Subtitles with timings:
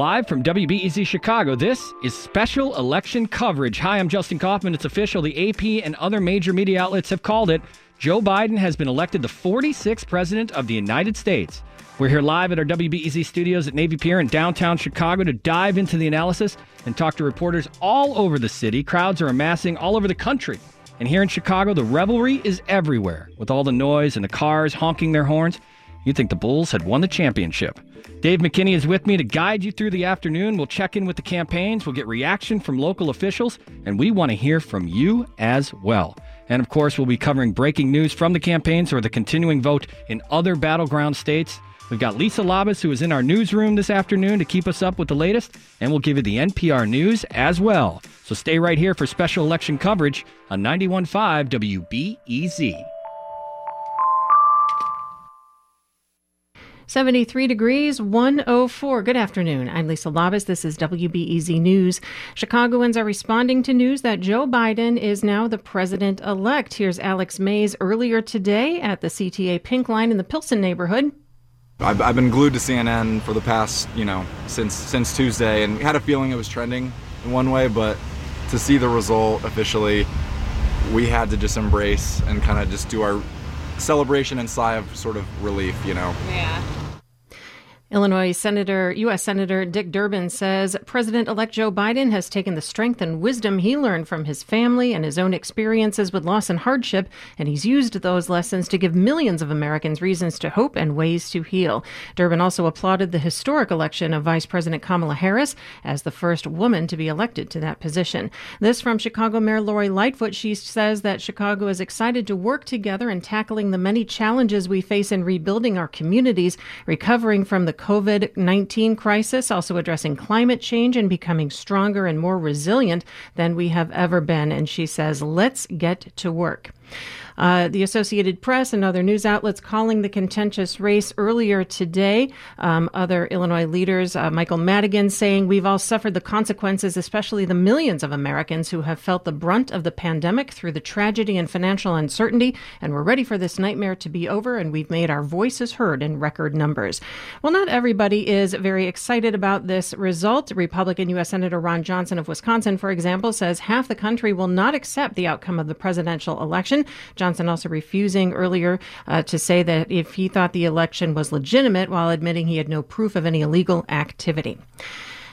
[0.00, 3.78] Live from WBEZ Chicago, this is special election coverage.
[3.80, 4.72] Hi, I'm Justin Kaufman.
[4.72, 5.20] It's official.
[5.20, 7.60] The AP and other major media outlets have called it.
[7.98, 11.62] Joe Biden has been elected the 46th President of the United States.
[11.98, 15.76] We're here live at our WBEZ studios at Navy Pier in downtown Chicago to dive
[15.76, 16.56] into the analysis
[16.86, 18.82] and talk to reporters all over the city.
[18.82, 20.58] Crowds are amassing all over the country.
[20.98, 23.28] And here in Chicago, the revelry is everywhere.
[23.36, 25.60] With all the noise and the cars honking their horns,
[26.06, 27.78] you'd think the Bulls had won the championship.
[28.20, 30.58] Dave McKinney is with me to guide you through the afternoon.
[30.58, 34.30] We'll check in with the campaigns, we'll get reaction from local officials, and we want
[34.30, 36.18] to hear from you as well.
[36.50, 39.86] And of course, we'll be covering breaking news from the campaigns or the continuing vote
[40.08, 41.58] in other battleground states.
[41.90, 44.98] We've got Lisa Labuz, who is in our newsroom this afternoon to keep us up
[44.98, 48.02] with the latest, and we'll give you the NPR news as well.
[48.24, 52.89] So stay right here for special election coverage on 91.5 WBEZ.
[56.90, 59.02] 73 degrees, 104.
[59.04, 59.68] Good afternoon.
[59.68, 60.46] I'm Lisa Labuz.
[60.46, 62.00] This is WBEZ News.
[62.34, 66.74] Chicagoans are responding to news that Joe Biden is now the president elect.
[66.74, 71.12] Here's Alex Mays earlier today at the CTA Pink Line in the Pilsen neighborhood.
[71.78, 75.78] I've, I've been glued to CNN for the past, you know, since since Tuesday, and
[75.78, 76.92] we had a feeling it was trending
[77.24, 77.98] in one way, but
[78.48, 80.08] to see the result officially,
[80.92, 83.22] we had to just embrace and kind of just do our
[83.80, 86.14] celebration and sigh of sort of relief, you know.
[86.28, 86.89] Yeah.
[87.92, 89.20] Illinois Senator, U.S.
[89.24, 93.76] Senator Dick Durbin says President elect Joe Biden has taken the strength and wisdom he
[93.76, 97.94] learned from his family and his own experiences with loss and hardship, and he's used
[97.94, 101.84] those lessons to give millions of Americans reasons to hope and ways to heal.
[102.14, 106.86] Durbin also applauded the historic election of Vice President Kamala Harris as the first woman
[106.86, 108.30] to be elected to that position.
[108.60, 110.36] This from Chicago Mayor Lori Lightfoot.
[110.36, 114.80] She says that Chicago is excited to work together in tackling the many challenges we
[114.80, 120.98] face in rebuilding our communities, recovering from the COVID 19 crisis, also addressing climate change
[120.98, 123.06] and becoming stronger and more resilient
[123.36, 124.52] than we have ever been.
[124.52, 126.72] And she says, let's get to work.
[127.40, 132.30] Uh, the Associated Press and other news outlets calling the contentious race earlier today.
[132.58, 137.54] Um, other Illinois leaders, uh, Michael Madigan, saying we've all suffered the consequences, especially the
[137.54, 141.50] millions of Americans who have felt the brunt of the pandemic through the tragedy and
[141.50, 145.22] financial uncertainty, and we're ready for this nightmare to be over, and we've made our
[145.22, 147.00] voices heard in record numbers.
[147.40, 150.50] Well, not everybody is very excited about this result.
[150.50, 151.30] Republican U.S.
[151.30, 155.26] Senator Ron Johnson of Wisconsin, for example, says half the country will not accept the
[155.26, 156.79] outcome of the presidential election.
[157.16, 161.88] Johnson also refusing earlier uh, to say that if he thought the election was legitimate
[161.88, 164.58] while admitting he had no proof of any illegal activity.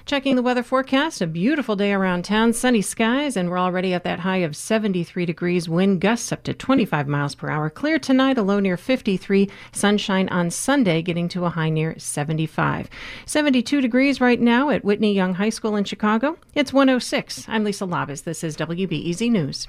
[0.07, 4.05] Checking the weather forecast, a beautiful day around town, sunny skies, and we're already at
[4.05, 7.69] that high of 73 degrees, wind gusts up to 25 miles per hour.
[7.69, 12.89] Clear tonight, a low near 53, sunshine on Sunday, getting to a high near 75.
[13.25, 16.37] 72 degrees right now at Whitney Young High School in Chicago.
[16.55, 17.43] It's 106.
[17.49, 18.23] I'm Lisa Labuz.
[18.23, 19.67] This is WBEZ News.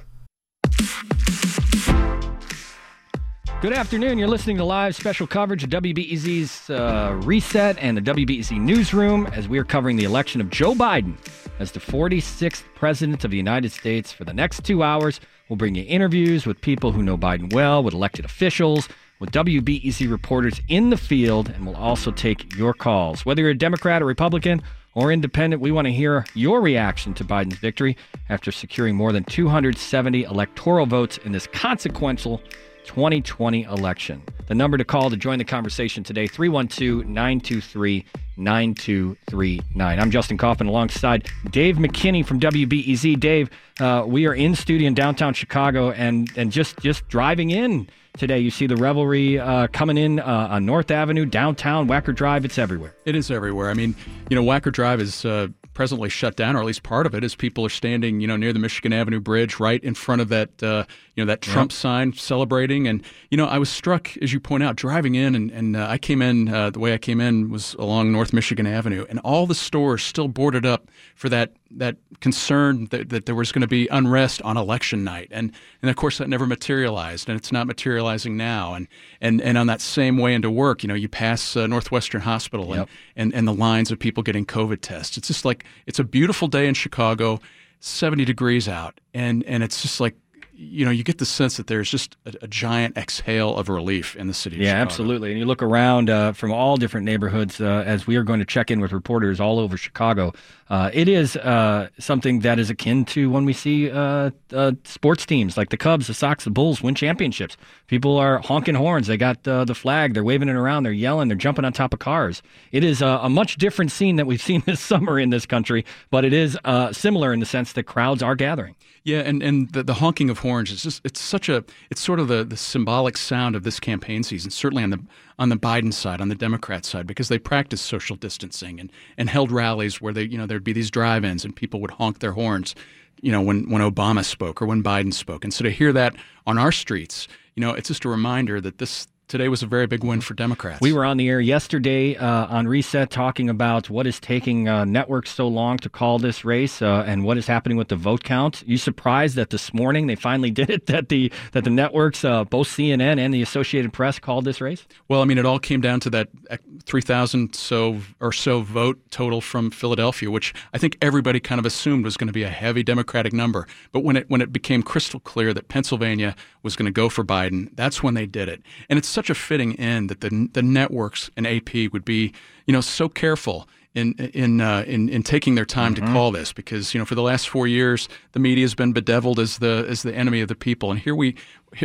[3.61, 4.17] Good afternoon.
[4.17, 9.49] You're listening to live special coverage of WBEZ's uh, Reset and the WBEZ Newsroom as
[9.49, 11.17] we are covering the election of Joe Biden
[11.59, 14.13] as the 46th President of the United States.
[14.13, 17.83] For the next two hours, we'll bring you interviews with people who know Biden well,
[17.83, 18.87] with elected officials,
[19.19, 23.25] with WBEZ reporters in the field, and we'll also take your calls.
[23.25, 24.61] Whether you're a Democrat or Republican
[24.93, 27.97] or independent, we want to hear your reaction to Biden's victory
[28.29, 32.41] after securing more than 270 electoral votes in this consequential
[32.85, 34.21] 2020 election.
[34.47, 38.05] The number to call to join the conversation today 312 923
[38.37, 39.99] 9239.
[39.99, 43.19] I'm Justin Kaufman alongside Dave McKinney from WBEZ.
[43.19, 47.87] Dave, uh, we are in studio in downtown Chicago and, and just, just driving in
[48.17, 48.39] today.
[48.39, 52.45] You see the revelry uh, coming in uh, on North Avenue, downtown, Wacker Drive.
[52.45, 52.95] It's everywhere.
[53.05, 53.69] It is everywhere.
[53.69, 53.95] I mean,
[54.29, 57.23] you know, Wacker Drive is uh, presently shut down, or at least part of it,
[57.23, 60.29] as people are standing, you know, near the Michigan Avenue Bridge, right in front of
[60.29, 60.85] that, uh,
[61.19, 61.77] you know, that Trump yep.
[61.77, 62.87] sign celebrating.
[62.87, 65.85] And you know, I was struck, as you point out, driving in, and, and uh,
[65.89, 66.47] I came in.
[66.47, 70.01] Uh, the way I came in was along North Michigan Avenue, and all the stores
[70.01, 74.41] still boarded up for that that concern that, that there was going to be unrest
[74.43, 75.51] on election night, and
[75.81, 78.73] and of course that never materialized, and it's not materializing now.
[78.75, 78.87] And
[79.19, 82.69] and and on that same way into work, you know, you pass uh, Northwestern Hospital,
[82.69, 82.87] yep.
[83.17, 85.17] and, and and the lines of people getting COVID tests.
[85.17, 87.41] It's just like it's a beautiful day in Chicago,
[87.81, 90.15] seventy degrees out, and and it's just like
[90.61, 94.15] you know, you get the sense that there's just a, a giant exhale of relief
[94.17, 94.57] in the city.
[94.57, 94.81] yeah, Chicago.
[94.81, 95.31] absolutely.
[95.31, 98.45] And you look around uh, from all different neighborhoods uh, as we are going to
[98.45, 100.33] check in with reporters all over Chicago.
[100.69, 105.25] Uh, it is uh, something that is akin to when we see uh, uh, sports
[105.25, 107.55] teams like the Cubs, the Sox, the Bulls win championships.
[107.87, 109.07] People are honking horns.
[109.07, 110.13] They got the flag.
[110.13, 110.83] They're waving it around.
[110.83, 111.29] They're yelling.
[111.29, 112.41] They're jumping on top of cars.
[112.73, 115.85] It is a, a much different scene that we've seen this summer in this country,
[116.11, 116.57] but it is
[116.91, 118.75] similar in the sense that crowds are gathering.
[119.09, 122.19] Yeah, and, and the, the honking of horns is just it's such a it's sort
[122.19, 124.99] of the, the symbolic sound of this campaign season, certainly on the
[125.39, 129.29] on the Biden side, on the Democrat side, because they practiced social distancing and, and
[129.29, 132.33] held rallies where they you know there'd be these drive-ins and people would honk their
[132.33, 132.75] horns,
[133.21, 135.43] you know, when, when Obama spoke or when Biden spoke.
[135.43, 136.15] And so to hear that
[136.45, 139.87] on our streets, you know, it's just a reminder that this today was a very
[139.87, 140.81] big win for Democrats.
[140.81, 144.83] We were on the air yesterday uh, on Reset talking about what is taking uh,
[144.83, 148.23] networks so long to call this race uh, and what is happening with the vote
[148.23, 148.63] count.
[148.65, 150.87] You surprised that this morning they finally did it?
[150.87, 154.85] That the that the networks, uh, both CNN and the Associated Press, called this race.
[155.07, 158.61] Well, I mean, it all came down to that uh, three thousand so or so
[158.61, 162.43] vote total from Philadelphia, which I think everybody kind of assumed was going to be
[162.43, 163.67] a heavy Democratic number.
[163.91, 167.23] But when it when it became crystal clear that Pennsylvania was going to go for
[167.23, 168.61] Biden, that's when they did it.
[168.89, 172.33] And it's such a fitting end that the the networks and AP would be,
[172.65, 176.05] you know, so careful in in uh, in, in taking their time mm-hmm.
[176.05, 178.93] to call this because you know for the last four years the media has been
[178.93, 181.35] bedeviled as the as the enemy of the people, and here we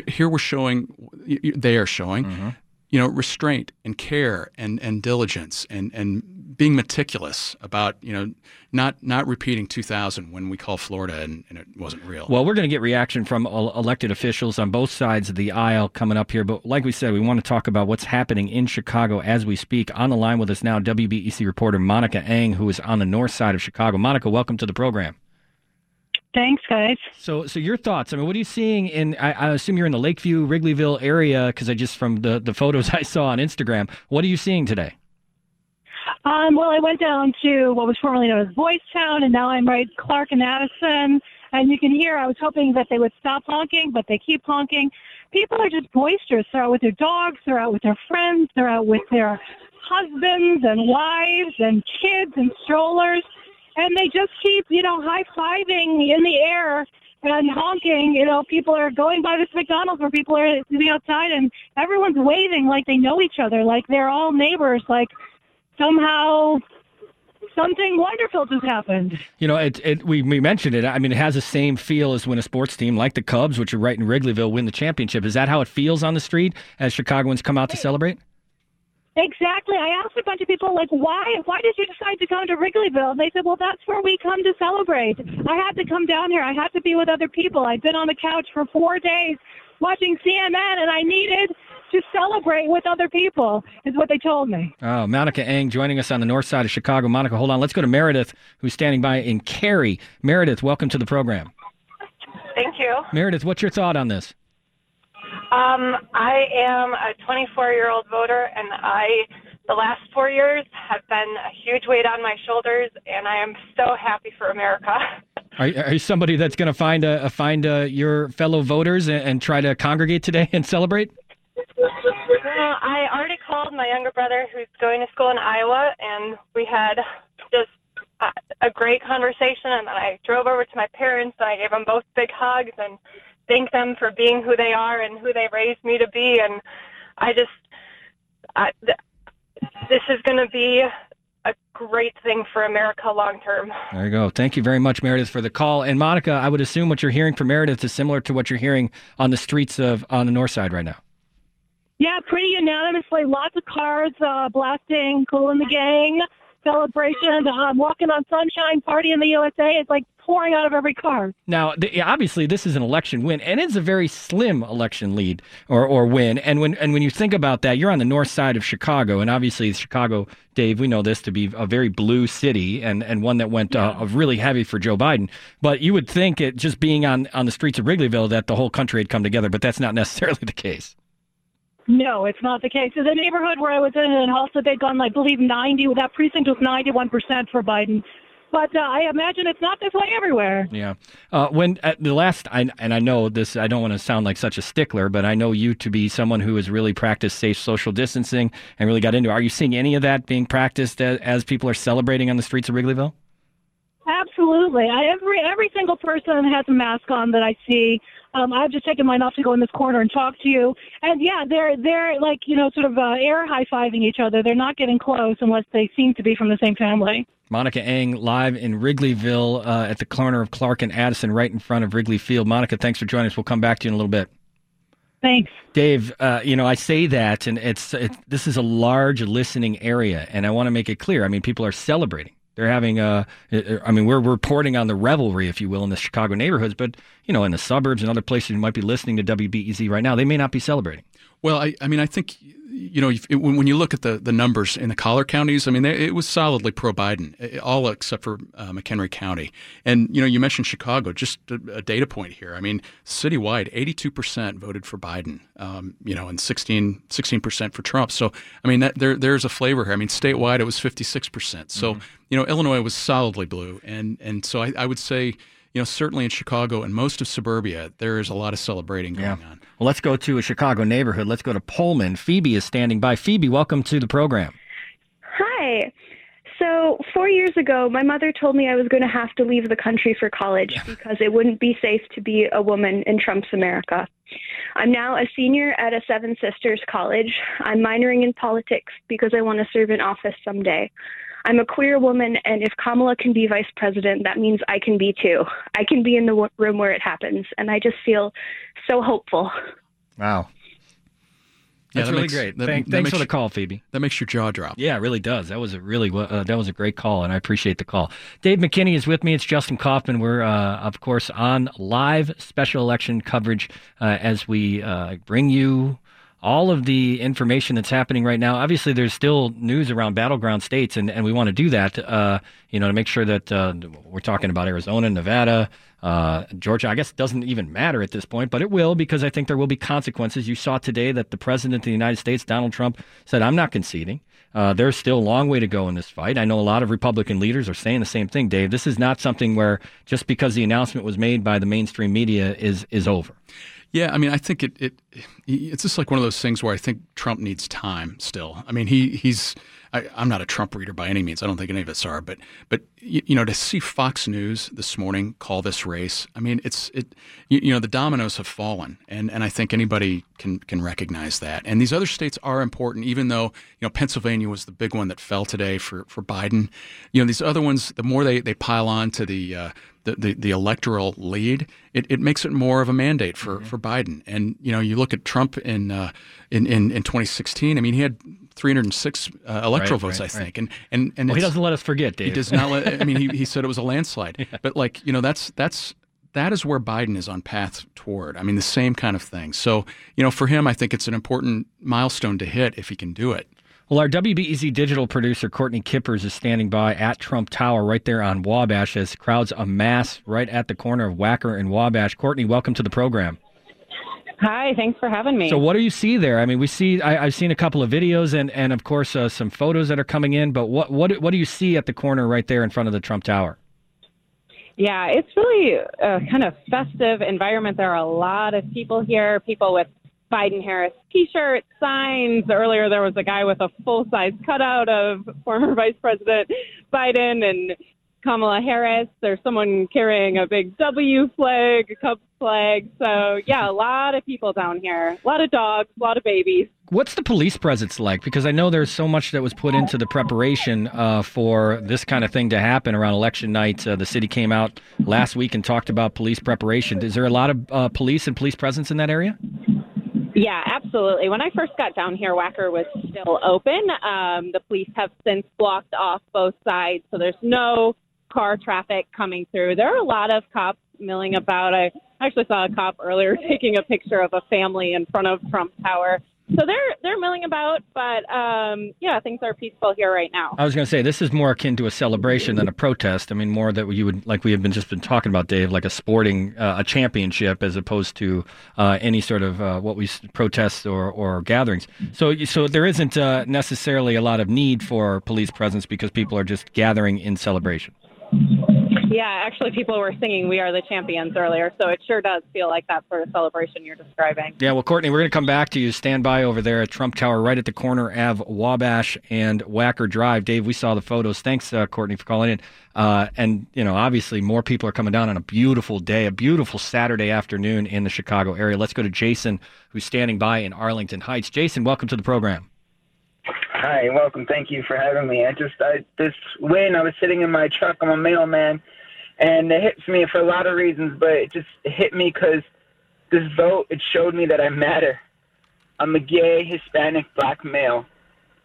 [0.07, 0.89] here we're showing
[1.27, 2.25] they are showing.
[2.25, 2.49] Mm-hmm.
[2.91, 6.23] You know, restraint and care and, and diligence and, and
[6.57, 8.33] being meticulous about you know
[8.73, 12.27] not not repeating 2000 when we call Florida and, and it wasn't real.
[12.29, 15.89] Well, we're going to get reaction from elected officials on both sides of the aisle
[15.89, 18.67] coming up here, but like we said, we want to talk about what's happening in
[18.67, 19.91] Chicago as we speak.
[19.99, 23.31] On the line with us now, WBEZ reporter Monica Eng, who is on the north
[23.31, 23.97] side of Chicago.
[23.97, 25.17] Monica, welcome to the program.
[26.35, 26.97] Thanks, guys.
[27.17, 28.13] So, so your thoughts?
[28.13, 29.15] I mean, what are you seeing in?
[29.17, 32.53] I, I assume you're in the Lakeview, Wrigleyville area because I just from the the
[32.53, 33.89] photos I saw on Instagram.
[34.09, 34.97] What are you seeing today?
[36.25, 39.49] Um, well, I went down to what was formerly known as Boys Town, and now
[39.49, 41.21] I'm right Clark and Addison.
[41.53, 44.43] And you can hear, I was hoping that they would stop honking, but they keep
[44.45, 44.91] honking.
[45.33, 46.47] People are just boisterous.
[46.53, 49.41] They're out with their dogs, they're out with their friends, they're out with their
[49.83, 53.23] husbands and wives and kids and strollers.
[53.77, 56.87] And they just keep, you know, high fiving in the air
[57.23, 58.15] and honking.
[58.15, 62.17] You know, people are going by this McDonald's where people are sitting outside and everyone's
[62.19, 65.09] waving like they know each other, like they're all neighbors, like
[65.79, 66.59] somehow
[67.55, 69.19] something wonderful just happened.
[69.39, 70.85] You know, it, it, we, we mentioned it.
[70.85, 73.59] I mean, it has the same feel as when a sports team like the Cubs,
[73.59, 75.25] which are right in Wrigleyville, win the championship.
[75.25, 78.19] Is that how it feels on the street as Chicagoans come out to celebrate?
[79.17, 79.77] Exactly.
[79.77, 82.57] I asked a bunch of people, like, why why did you decide to come to
[82.57, 83.13] Wrigleyville?
[83.13, 85.19] And they said, well, that's where we come to celebrate.
[85.49, 86.43] I had to come down here.
[86.43, 87.65] I had to be with other people.
[87.65, 89.37] I'd been on the couch for four days
[89.81, 91.55] watching CNN, and I needed
[91.95, 94.75] to celebrate with other people, is what they told me.
[94.83, 97.09] Oh, Monica Eng joining us on the north side of Chicago.
[97.09, 97.61] Monica, hold on.
[97.61, 100.01] Let's go to Meredith, who's standing by in Cary.
[100.23, 101.53] Meredith, welcome to the program.
[102.57, 103.03] Thank you.
[103.13, 104.35] Meredith, what's your thought on this?
[105.53, 109.07] Um, I am a 24 year old voter, and I,
[109.69, 113.55] the last four years, have been a huge weight on my shoulders, and I am
[113.77, 114.91] so happy for America.
[115.57, 119.23] Are, are you somebody that's going to find a, find a, your fellow voters and,
[119.23, 121.13] and try to congregate today and celebrate?
[121.77, 126.65] Well, I already called my younger brother who's going to school in Iowa, and we
[126.65, 126.97] had
[127.51, 127.71] just
[128.61, 129.71] a, great conversation.
[129.71, 132.73] And then I drove over to my parents, and I gave them both big hugs
[132.79, 132.99] and
[133.49, 136.41] thanked them for being who they are and who they raised me to be.
[136.41, 136.61] And
[137.19, 137.51] I just,
[138.57, 138.99] I, th-
[139.89, 140.83] this is going to be
[141.45, 143.73] a great thing for America long term.
[143.93, 144.31] There you go.
[144.31, 145.83] Thank you very much, Meredith, for the call.
[145.83, 148.59] And Monica, I would assume what you're hearing from Meredith is similar to what you're
[148.59, 150.97] hearing on the streets of on the north side right now.
[151.99, 153.25] Yeah, pretty unanimously.
[153.25, 156.21] Lots of cars uh, blasting, Kool and the Gang
[156.65, 159.77] celebration, um, walking on sunshine, party in the USA.
[159.79, 161.33] It's like pouring out of every car.
[161.47, 165.43] Now, the, obviously, this is an election win, and it's a very slim election lead
[165.69, 166.39] or, or win.
[166.39, 169.21] And when and when you think about that, you're on the north side of Chicago,
[169.21, 173.23] and obviously, Chicago, Dave, we know this to be a very blue city and, and
[173.23, 174.03] one that went uh, yeah.
[174.03, 175.29] uh, really heavy for Joe Biden.
[175.61, 178.57] But you would think it just being on on the streets of Wrigleyville that the
[178.57, 180.97] whole country had come together, but that's not necessarily the case.
[181.87, 182.93] No, it's not the case.
[182.97, 185.89] In the neighborhood where I was in, they'd gone, I believe, 90.
[185.97, 188.03] That precinct was 91% for Biden.
[188.55, 190.69] But uh, I imagine it's not this way everywhere.
[190.71, 190.95] Yeah.
[191.33, 194.25] Uh, when at the last, I, and I know this, I don't want to sound
[194.25, 197.41] like such a stickler, but I know you to be someone who has really practiced
[197.41, 199.31] safe social distancing and really got into.
[199.31, 199.33] It.
[199.33, 202.45] Are you seeing any of that being practiced as, as people are celebrating on the
[202.45, 203.13] streets of Wrigleyville?
[204.07, 204.89] Absolutely.
[204.89, 208.01] I, every every single person has a mask on that I see.
[208.35, 210.75] Um, I've just taken mine off to go in this corner and talk to you.
[211.03, 214.43] And yeah, they're they're like you know sort of uh, air high fiving each other.
[214.43, 217.27] They're not getting close unless they seem to be from the same family.
[217.51, 221.59] Monica Eng live in Wrigleyville uh, at the corner of Clark and Addison, right in
[221.59, 222.49] front of Wrigley Field.
[222.49, 223.37] Monica, thanks for joining us.
[223.37, 224.29] We'll come back to you in a little bit.
[225.21, 225.51] Thanks.
[225.73, 229.81] Dave, uh, you know, I say that, and it's, it's this is a large listening
[229.83, 231.25] area, and I want to make it clear.
[231.25, 232.34] I mean, people are celebrating.
[232.55, 235.91] They're having a, uh, I mean, we're reporting on the revelry, if you will, in
[235.91, 238.81] the Chicago neighborhoods, but, you know, in the suburbs and other places you might be
[238.81, 241.05] listening to WBEZ right now, they may not be celebrating.
[241.43, 242.37] Well, I, I mean, I think
[242.75, 245.71] you know, if, when you look at the, the numbers in the collar counties, I
[245.71, 249.53] mean, they, it was solidly pro Biden, eh, all except for uh, McHenry County.
[249.85, 252.55] And, you know, you mentioned Chicago, just a, a data point here.
[252.55, 258.11] I mean, citywide, 82% voted for Biden, um, you know, and 16, 16% for Trump.
[258.11, 258.33] So,
[258.65, 259.93] I mean, that, there, there's a flavor here.
[259.93, 261.71] I mean, statewide, it was 56%.
[261.71, 262.01] So, mm-hmm.
[262.29, 263.81] you know, Illinois was solidly blue.
[263.85, 265.35] And, and so I, I would say,
[265.75, 269.15] you know, certainly in Chicago and most of suburbia, there is a lot of celebrating
[269.15, 269.49] going yeah.
[269.49, 269.61] on.
[269.79, 271.27] Well, let's go to a Chicago neighborhood.
[271.27, 272.15] Let's go to Pullman.
[272.15, 273.17] Phoebe is standing by.
[273.17, 274.55] Phoebe, welcome to the program.
[275.37, 275.93] Hi.
[276.61, 279.69] So, four years ago, my mother told me I was going to have to leave
[279.69, 283.49] the country for college because it wouldn't be safe to be a woman in Trump's
[283.53, 284.07] America.
[284.77, 287.33] I'm now a senior at a Seven Sisters college.
[287.59, 290.91] I'm minoring in politics because I want to serve in office someday.
[291.45, 294.97] I'm a queer woman, and if Kamala can be vice president, that means I can
[294.97, 295.45] be too.
[295.77, 298.33] I can be in the room where it happens, and I just feel
[298.89, 299.51] so hopeful.
[300.19, 300.49] Wow.
[301.95, 302.59] That's yeah, that really makes, great.
[302.59, 303.83] That, Thank, that thanks for the call, Phoebe.
[303.93, 304.75] That makes your jaw drop.
[304.79, 305.49] Yeah, it really does.
[305.49, 308.11] That was a really uh, that was a great call, and I appreciate the call.
[308.43, 309.33] Dave McKinney is with me.
[309.33, 310.19] It's Justin Kaufman.
[310.19, 313.71] We're uh, of course on live special election coverage
[314.01, 315.99] uh, as we uh, bring you
[316.45, 318.57] all of the information that's happening right now.
[318.57, 322.39] Obviously, there's still news around battleground states, and, and we want to do that, uh,
[322.69, 323.73] you know, to make sure that uh,
[324.05, 325.71] we're talking about Arizona, Nevada,
[326.03, 326.89] uh, Georgia.
[326.89, 329.49] I guess it doesn't even matter at this point, but it will because I think
[329.49, 330.47] there will be consequences.
[330.47, 333.73] You saw today that the president of the United States, Donald Trump, said, I'm not
[333.73, 334.21] conceding.
[334.55, 336.37] Uh, there's still a long way to go in this fight.
[336.37, 338.71] I know a lot of Republican leaders are saying the same thing, Dave.
[338.71, 342.55] This is not something where just because the announcement was made by the mainstream media
[342.57, 343.35] is is over.
[343.95, 344.95] Yeah, I mean, I think it, it
[345.47, 348.63] it's just like one of those things where I think Trump needs time still.
[348.67, 349.55] I mean, he he's
[349.95, 351.41] I, am not a Trump reader by any means.
[351.41, 354.27] I don't think any of us are, but but you, you, know to see Fox
[354.27, 357.15] News this morning call this race, I mean, it's it
[357.49, 361.39] you, you, know the dominoes have fallen, and and I think anybody can can recognize
[361.39, 361.63] that.
[361.65, 365.07] And these other states are important, even though you know Pennsylvania was the big one
[365.09, 366.71] that fell today for for Biden.
[367.13, 369.71] You know these other ones, the more they they pile on to the uh,
[370.05, 373.65] the, the, the, electoral lead, it, it makes it more of a mandate for, mm-hmm.
[373.65, 374.23] for Biden.
[374.27, 376.13] And you know, you look at Trump in, uh,
[376.51, 377.77] in, in in 2016.
[377.77, 378.17] I mean, he had
[378.55, 380.57] 306 uh, electoral right, votes, right, I think.
[380.57, 380.59] Right.
[380.59, 382.29] And and and well, he doesn't let us forget, Dave.
[382.29, 383.01] He does not let.
[383.01, 384.37] I mean, he, he said it was a landslide.
[384.39, 384.59] yeah.
[384.63, 385.95] But like you know, that's that's
[386.33, 388.37] that is where Biden is on path toward.
[388.37, 389.53] I mean, the same kind of thing.
[389.53, 389.85] So
[390.17, 393.13] you know, for him, I think it's an important milestone to hit if he can
[393.13, 393.49] do it.
[393.91, 398.23] Well, our WBEZ digital producer, Courtney Kueppers, is standing by at Trump Tower right there
[398.23, 402.15] on Wabash as crowds amass right at the corner of Wacker and Wabash.
[402.15, 403.37] Courtney, welcome to the program.
[404.45, 405.49] Hi, thanks for having me.
[405.49, 406.39] So, what do you see there?
[406.39, 409.17] I mean, we see I, have seen a couple of videos and, and of course
[409.17, 410.53] uh, some photos that are coming in.
[410.53, 412.93] But what what what do you see at the corner right there in front of
[412.93, 413.59] the Trump Tower?
[414.77, 417.77] Yeah, it's really a kind of festive environment.
[417.77, 419.87] There are a lot of people here, people with
[420.31, 422.45] Biden Harris t shirts, signs.
[422.51, 426.51] Earlier, there was a guy with a full size cutout of former Vice President
[426.93, 427.77] Biden and
[428.23, 429.09] Kamala Harris.
[429.21, 432.91] There's someone carrying a big W flag, a flag.
[432.99, 436.25] So, yeah, a lot of people down here, a lot of dogs, a lot of
[436.25, 436.69] babies.
[436.91, 438.23] What's the police presence like?
[438.23, 442.05] Because I know there's so much that was put into the preparation uh, for this
[442.05, 443.87] kind of thing to happen around election night.
[443.87, 447.03] Uh, the city came out last week and talked about police preparation.
[447.03, 449.39] Is there a lot of uh, police and police presence in that area?
[450.35, 451.31] Yeah, absolutely.
[451.31, 453.89] When I first got down here, Wacker was still open.
[454.03, 457.97] Um, the police have since blocked off both sides, so there's no
[458.31, 459.77] car traffic coming through.
[459.77, 461.73] There are a lot of cops milling about.
[461.73, 465.41] I actually saw a cop earlier taking a picture of a family in front of
[465.51, 470.31] Trump Tower so they're they're milling about, but um, yeah, things are peaceful here right
[470.31, 470.55] now.
[470.59, 473.33] I was going to say this is more akin to a celebration than a protest.
[473.33, 475.73] I mean, more that you would like we have been just been talking about, Dave,
[475.73, 478.45] like a sporting uh, a championship as opposed to
[478.77, 481.87] uh, any sort of uh, what we protests or, or gatherings.
[482.13, 486.37] So so there isn't uh, necessarily a lot of need for police presence because people
[486.37, 487.95] are just gathering in celebration.
[489.15, 492.69] Yeah, actually, people were singing "We Are the Champions" earlier, so it sure does feel
[492.69, 494.55] like that sort of celebration you're describing.
[494.59, 495.93] Yeah, well, Courtney, we're going to come back to you.
[495.93, 500.11] Stand by over there at Trump Tower, right at the corner of Wabash and Wacker
[500.11, 500.45] Drive.
[500.45, 501.41] Dave, we saw the photos.
[501.43, 502.61] Thanks, uh, Courtney, for calling in.
[502.97, 506.33] Uh, and you know, obviously, more people are coming down on a beautiful day, a
[506.33, 508.77] beautiful Saturday afternoon in the Chicago area.
[508.77, 511.51] Let's go to Jason, who's standing by in Arlington Heights.
[511.51, 512.69] Jason, welcome to the program.
[513.75, 514.47] Hi, welcome.
[514.47, 515.45] Thank you for having me.
[515.47, 517.97] I just, I, this win, I was sitting in my truck.
[518.01, 518.83] I'm a mailman,
[519.39, 522.63] and it hits me for a lot of reasons, but it just hit me because
[523.31, 525.19] this vote, it showed me that I matter.
[525.99, 528.05] I'm a gay, Hispanic, black male.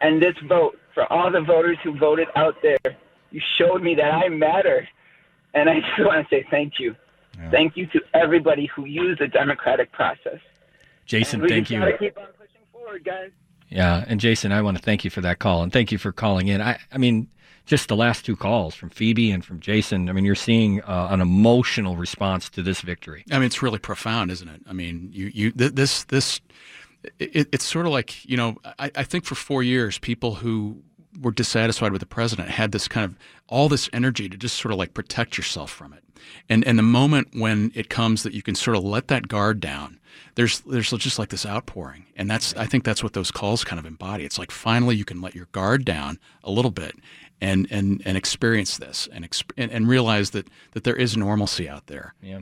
[0.02, 2.96] And this vote, for all the voters who voted out there,
[3.32, 4.88] you showed me that I matter.
[5.54, 6.96] And I just want to say thank you.
[7.38, 7.50] Yeah.
[7.52, 10.40] Thank you to everybody who used the democratic process.
[11.06, 11.80] Jason, thank you.
[11.98, 13.32] keep on pushing forward, guys.
[13.70, 16.12] Yeah, and Jason, I want to thank you for that call and thank you for
[16.12, 16.60] calling in.
[16.62, 17.28] I, I mean,
[17.70, 20.10] just the last two calls from Phoebe and from Jason.
[20.10, 23.24] I mean, you're seeing uh, an emotional response to this victory.
[23.32, 24.62] I mean, it's really profound, isn't it?
[24.68, 26.42] I mean, you, you, this, this,
[27.20, 28.58] it, it's sort of like you know.
[28.80, 30.82] I, I think for four years, people who
[31.22, 33.16] were dissatisfied with the president had this kind of
[33.48, 36.04] all this energy to just sort of like protect yourself from it.
[36.50, 39.60] And and the moment when it comes that you can sort of let that guard
[39.60, 40.00] down,
[40.34, 43.80] there's there's just like this outpouring, and that's I think that's what those calls kind
[43.80, 44.26] of embody.
[44.26, 46.96] It's like finally you can let your guard down a little bit
[47.42, 49.28] and and and experience this and
[49.58, 52.14] and, and realize that that there is normalcy out there.
[52.22, 52.40] Yeah.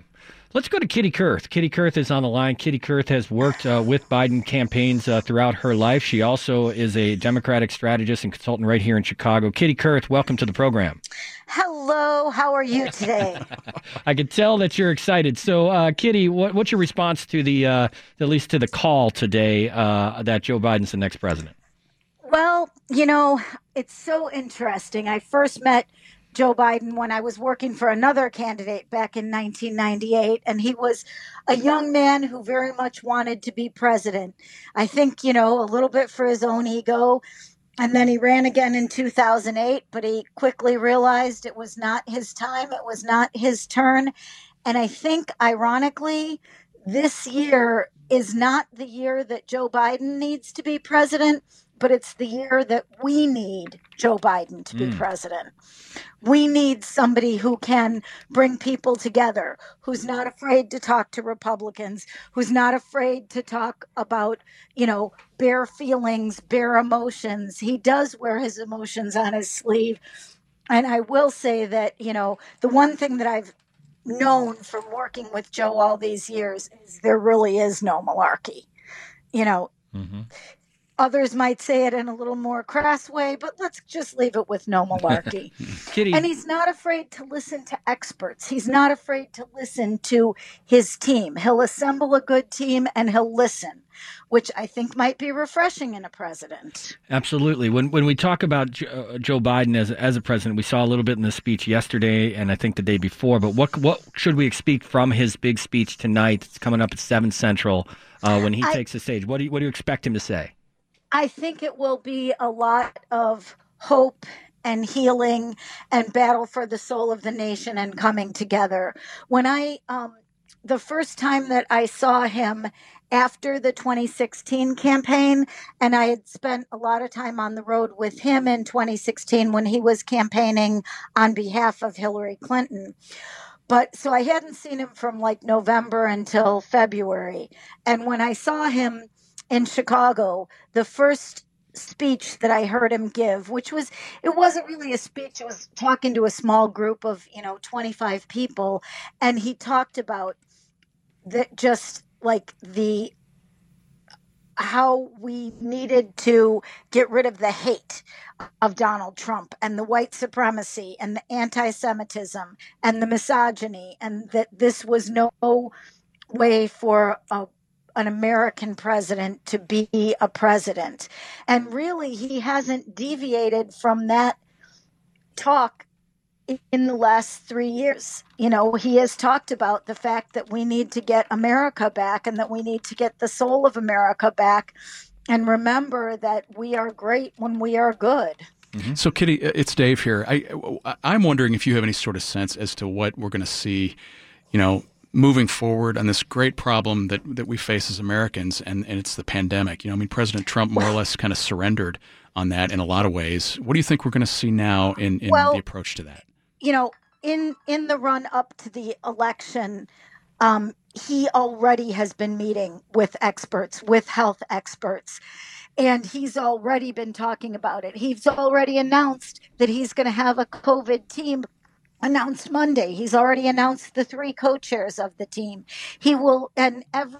[0.53, 1.49] Let's go to Kitty Kurth.
[1.49, 2.55] Kitty Kurth is on the line.
[2.55, 6.01] Kitty Kurth has worked uh, with Biden campaigns uh, throughout her life.
[6.01, 9.51] She also is a Democratic strategist and consultant right here in Chicago.
[9.51, 11.01] Kitty Kurth, welcome to the program.
[11.47, 13.39] Hello, how are you today?
[14.05, 15.37] I can tell that you're excited.
[15.37, 17.87] So, uh, Kitty, what, what's your response to the, uh,
[18.21, 21.57] at least to the call today uh, that Joe Biden's the next president?
[22.29, 23.39] Well, you know,
[23.74, 25.07] it's so interesting.
[25.07, 25.88] I first met
[26.34, 30.43] Joe Biden when I was working for another candidate back in 1998.
[30.46, 31.05] And he was
[31.48, 34.36] a young man who very much wanted to be president.
[34.75, 37.22] I think, you know, a little bit for his own ego.
[37.79, 42.34] And then he ran again in 2008, but he quickly realized it was not his
[42.34, 44.12] time, it was not his turn.
[44.65, 46.41] And I think, ironically,
[46.86, 51.43] this year is not the year that Joe Biden needs to be president
[51.79, 54.98] but it's the year that we need Joe Biden to be mm.
[54.98, 55.50] president.
[56.22, 62.05] We need somebody who can bring people together, who's not afraid to talk to Republicans,
[62.31, 64.39] who's not afraid to talk about,
[64.75, 67.60] you know, bare feelings, bare emotions.
[67.60, 70.00] He does wear his emotions on his sleeve.
[70.69, 73.53] And I will say that, you know, the one thing that I've
[74.05, 78.65] known from working with Joe all these years is there really is no malarkey.
[79.34, 80.21] You know, mm-hmm.
[80.99, 84.49] Others might say it in a little more crass way, but let's just leave it
[84.49, 85.51] with no malarkey.
[85.93, 86.12] Kitty.
[86.12, 88.47] And he's not afraid to listen to experts.
[88.47, 91.36] He's not afraid to listen to his team.
[91.36, 93.83] He'll assemble a good team and he'll listen,
[94.29, 96.97] which I think might be refreshing in a president.
[97.12, 97.69] Absolutely.
[97.69, 100.88] When when we talk about uh, Joe Biden as as a president, we saw a
[100.88, 103.39] little bit in the speech yesterday and I think the day before.
[103.39, 106.45] But what what should we expect from his big speech tonight?
[106.45, 107.88] It's coming up at seven central
[108.23, 109.27] uh, when he I, takes the stage.
[109.27, 110.53] What do you, what do you expect him to say?
[111.12, 114.26] I think it will be a lot of hope
[114.63, 115.56] and healing
[115.91, 118.93] and battle for the soul of the nation and coming together.
[119.30, 120.15] When I, um,
[120.63, 122.67] the first time that I saw him
[123.10, 125.46] after the 2016 campaign,
[125.80, 129.54] and I had spent a lot of time on the road with him in 2016
[129.54, 130.84] when he was campaigning
[131.15, 132.96] on behalf of Hillary Clinton.
[133.70, 137.50] But so I hadn't seen him from like November until February.
[137.86, 139.08] And when I saw him
[139.49, 143.91] in Chicago, the first speech that I heard him give, which was
[144.23, 147.60] it wasn't really a speech, it was talking to a small group of, you know,
[147.62, 148.83] 25 people
[149.21, 150.36] and he talked about
[151.25, 153.12] that just like the
[154.57, 158.01] how we needed to get rid of the hate
[158.62, 164.29] of Donald Trump and the white supremacy and the anti Semitism and the misogyny, and
[164.31, 165.31] that this was no
[166.29, 167.47] way for a
[167.97, 171.10] an American president to be a president.
[171.47, 174.38] And really, he hasn't deviated from that
[175.36, 175.86] talk
[176.71, 178.23] in the last three years.
[178.38, 182.27] You know, he has talked about the fact that we need to get America back
[182.27, 184.73] and that we need to get the soul of America back.
[185.27, 188.36] And remember that we are great when we are good.
[188.73, 188.93] Mm-hmm.
[188.93, 190.23] So, Kitty, it's Dave here.
[190.27, 190.45] I,
[191.03, 193.45] I'm wondering if you have any sort of sense as to what we're going to
[193.45, 193.95] see,
[194.51, 194.83] you know,
[195.17, 199.15] moving forward on this great problem that, that we face as Americans, and, and it's
[199.15, 199.84] the pandemic.
[199.84, 201.97] You know, I mean, President Trump more or less kind of surrendered
[202.36, 203.56] on that in a lot of ways.
[203.56, 206.03] What do you think we're going to see now in, in well, the approach to
[206.03, 206.23] that?
[206.60, 206.91] You know,
[207.23, 209.88] in in the run up to the election,
[210.39, 215.19] um, he already has been meeting with experts, with health experts,
[215.80, 217.95] and he's already been talking about it.
[217.95, 221.43] He's already announced that he's going to have a COVID team
[222.01, 222.93] announced Monday.
[222.93, 225.65] He's already announced the three co chairs of the team.
[225.99, 227.19] He will, and every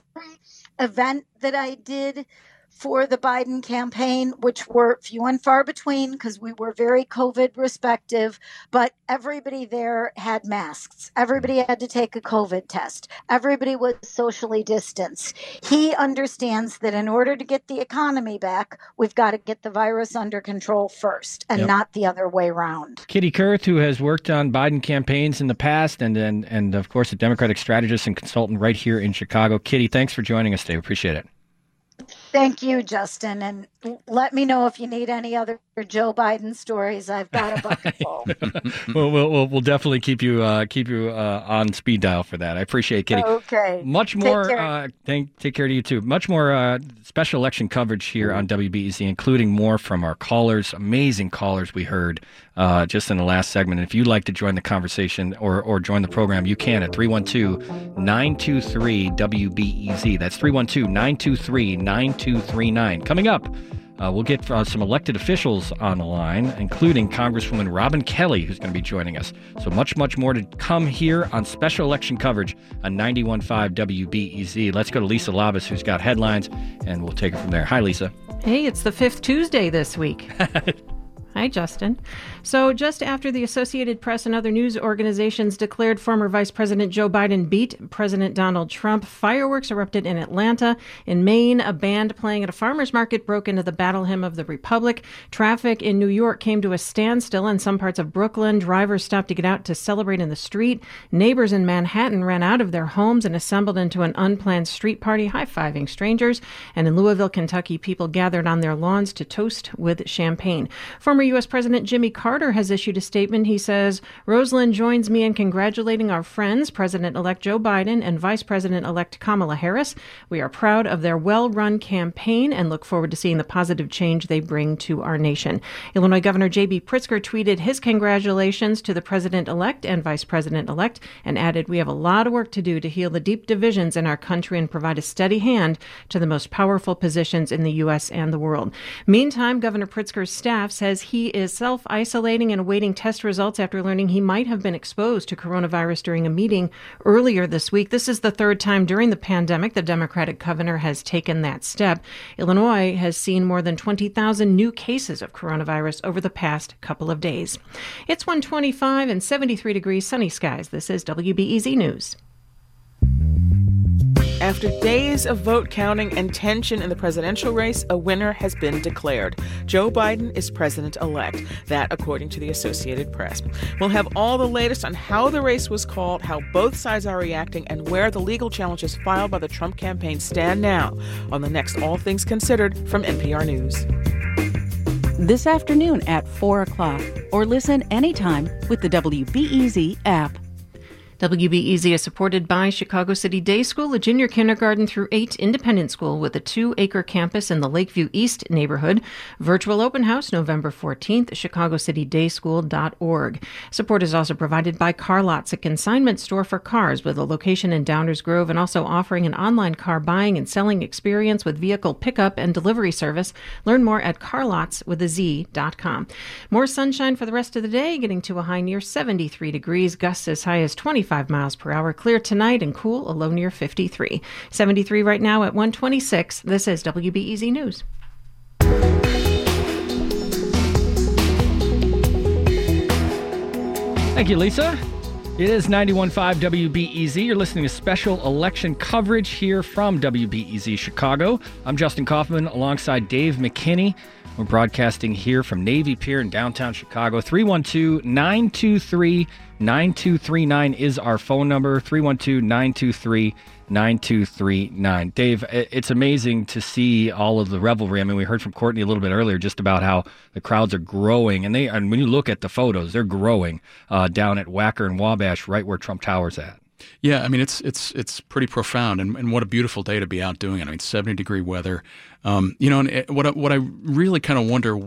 [0.80, 2.26] event that I did
[2.70, 7.58] for the Biden campaign, which were few and far between because we were very COVID
[7.58, 8.40] respective,
[8.72, 11.12] but everybody there had masks.
[11.16, 13.08] Everybody had to take a COVID test.
[13.30, 15.36] Everybody was socially distanced.
[15.68, 19.72] He understands that in order to get the economy back, we've got to get the
[19.72, 21.68] virus under control first and yep.
[21.68, 23.06] not the other way around.
[23.08, 26.90] Kitty Kurth, who has worked on Biden campaigns in the past and, and, and of
[26.90, 29.58] course, a Democratic strategist and consultant right here in Chicago.
[29.58, 30.78] Kitty, thanks for joining us today.
[30.78, 31.28] Appreciate it.
[32.32, 33.42] Thank you, Justin.
[33.42, 33.68] And
[34.08, 37.10] let me know if you need any other Joe Biden stories.
[37.10, 38.26] I've got a bucket full.
[38.94, 42.58] well, we'll, we'll, definitely keep you uh, keep you uh, on speed dial for that.
[42.58, 43.24] I appreciate it, Kitty.
[43.24, 43.82] Okay.
[43.86, 44.44] Much more.
[44.44, 46.02] Take care, uh, take, take care to you too.
[46.02, 50.74] Much more uh, special election coverage here on WBEZ, including more from our callers.
[50.74, 52.20] Amazing callers we heard
[52.56, 53.80] uh, just in the last segment.
[53.80, 56.82] And if you'd like to join the conversation or or join the program, you can
[56.82, 60.20] at 312-923 WBEZ.
[60.20, 63.02] That's 312-923 9239.
[63.04, 63.48] Coming up.
[64.02, 68.60] Uh, we'll get uh, some elected officials on the line, including Congresswoman Robin Kelly, who's
[68.60, 69.34] going to be joining us.
[69.62, 74.74] So much, much more to come here on special election coverage on 91.5 WBEZ.
[74.74, 76.50] Let's go to Lisa Labuz, who's got headlines,
[76.86, 77.66] and we'll take it from there.
[77.66, 78.12] Hi, Lisa.
[78.44, 80.30] Hey, it's the fifth Tuesday this week.
[81.38, 82.00] Hi, Justin.
[82.42, 87.08] So, just after the Associated Press and other news organizations declared former Vice President Joe
[87.08, 90.76] Biden beat President Donald Trump, fireworks erupted in Atlanta.
[91.06, 94.36] In Maine, a band playing at a farmer's market broke into the battle hymn of
[94.36, 95.06] the Republic.
[95.30, 98.58] Traffic in New York came to a standstill in some parts of Brooklyn.
[98.58, 100.82] Drivers stopped to get out to celebrate in the street.
[101.12, 105.28] Neighbors in Manhattan ran out of their homes and assembled into an unplanned street party,
[105.28, 106.42] high fiving strangers.
[106.76, 110.68] And in Louisville, Kentucky, people gathered on their lawns to toast with champagne.
[111.00, 111.46] Former U.S.
[111.46, 113.48] President Jimmy Carter has issued a statement.
[113.48, 118.44] He says, Rosalynn joins me in congratulating our friends, President elect Joe Biden and Vice
[118.44, 119.96] President elect Kamala Harris.
[120.30, 123.90] We are proud of their well run campaign and look forward to seeing the positive
[123.90, 125.62] change they bring to our nation.
[125.96, 126.82] Illinois Governor J.B.
[126.82, 131.80] Pritzker tweeted his congratulations to the President elect and Vice President elect and added, We
[131.80, 134.60] have a lot of work to do to heal the deep divisions in our country
[134.60, 138.10] and provide a steady hand to the most powerful positions in the U.S.
[138.12, 138.74] and the world.
[139.08, 143.82] Meantime, Governor Pritzker's staff says he he is self isolating and awaiting test results after
[143.82, 146.70] learning he might have been exposed to coronavirus during a meeting
[147.06, 147.90] earlier this week.
[147.90, 152.04] This is the third time during the pandemic the Democratic governor has taken that step.
[152.38, 157.20] Illinois has seen more than 20,000 new cases of coronavirus over the past couple of
[157.20, 157.58] days.
[158.08, 160.70] It's 125 and 73 degrees sunny skies.
[160.70, 162.16] This is WBEZ News.
[164.40, 168.84] After days of vote counting and tension in the presidential race, a winner has been
[168.84, 169.36] declared.
[169.66, 171.44] Joe Biden is president elect.
[171.66, 173.42] That, according to the Associated Press.
[173.80, 177.18] We'll have all the latest on how the race was called, how both sides are
[177.18, 180.96] reacting, and where the legal challenges filed by the Trump campaign stand now
[181.32, 183.88] on the next All Things Considered from NPR News.
[185.18, 190.38] This afternoon at 4 o'clock, or listen anytime with the WBEZ app.
[191.20, 196.20] WBEZ is supported by Chicago City Day School, a junior kindergarten through 8 independent school
[196.20, 199.02] with a 2-acre campus in the Lakeview East neighborhood.
[199.40, 203.44] Virtual open house November 14th, chicagocitydayschool.org.
[203.72, 207.74] Support is also provided by Car Lots, a consignment store for cars with a location
[207.74, 211.96] in Downers Grove and also offering an online car buying and selling experience with vehicle
[211.96, 213.34] pickup and delivery service.
[213.66, 216.08] Learn more at carlotswithaz.com.
[216.52, 219.96] More sunshine for the rest of the day, getting to a high near 73 degrees,
[219.96, 221.94] gusts as high as 20 25 miles per hour.
[221.94, 224.22] Clear tonight and cool, a low near 53.
[224.52, 226.42] 73 right now at 126.
[226.42, 227.86] This is WBEZ News.
[234.16, 234.78] Thank you, Lisa.
[235.38, 237.26] It is 91.5 WBEZ.
[237.26, 241.40] You're listening to special election coverage here from WBEZ Chicago.
[241.64, 243.96] I'm Justin Kaufman alongside Dave McKinney.
[244.38, 247.22] We're broadcasting here from Navy Pier in downtown Chicago.
[247.22, 249.28] 312 923
[249.60, 253.34] 9239 is our phone number 312 923
[253.68, 255.10] 9239.
[255.16, 258.00] Dave, it's amazing to see all of the revelry.
[258.00, 260.04] I mean, we heard from Courtney a little bit earlier just about how
[260.36, 263.60] the crowds are growing, and they and when you look at the photos, they're growing
[263.90, 266.60] uh, down at Wacker and Wabash, right where Trump Tower's at.
[267.02, 270.08] Yeah, I mean it's it's it's pretty profound, and, and what a beautiful day to
[270.08, 270.68] be out doing it.
[270.68, 271.84] I mean, seventy degree weather.
[272.24, 274.80] Um, you know, and it, what I, what I really kind of wonder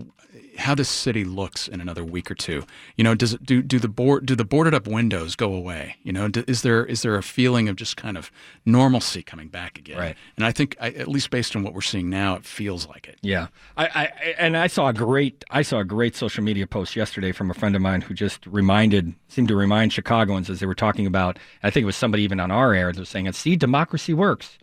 [0.61, 2.65] how this city looks in another week or two.
[2.97, 5.97] You know, does it do do the board do the boarded up windows go away?
[6.03, 8.31] You know, do, is there is there a feeling of just kind of
[8.65, 9.99] normalcy coming back again?
[9.99, 10.17] Right.
[10.37, 13.09] And I think, I, at least based on what we're seeing now, it feels like
[13.09, 13.19] it.
[13.23, 14.05] Yeah, I, I
[14.39, 17.55] and I saw a great I saw a great social media post yesterday from a
[17.55, 21.39] friend of mine who just reminded seemed to remind Chicagoans as they were talking about.
[21.63, 24.59] I think it was somebody even on our air that was saying, "See, democracy works."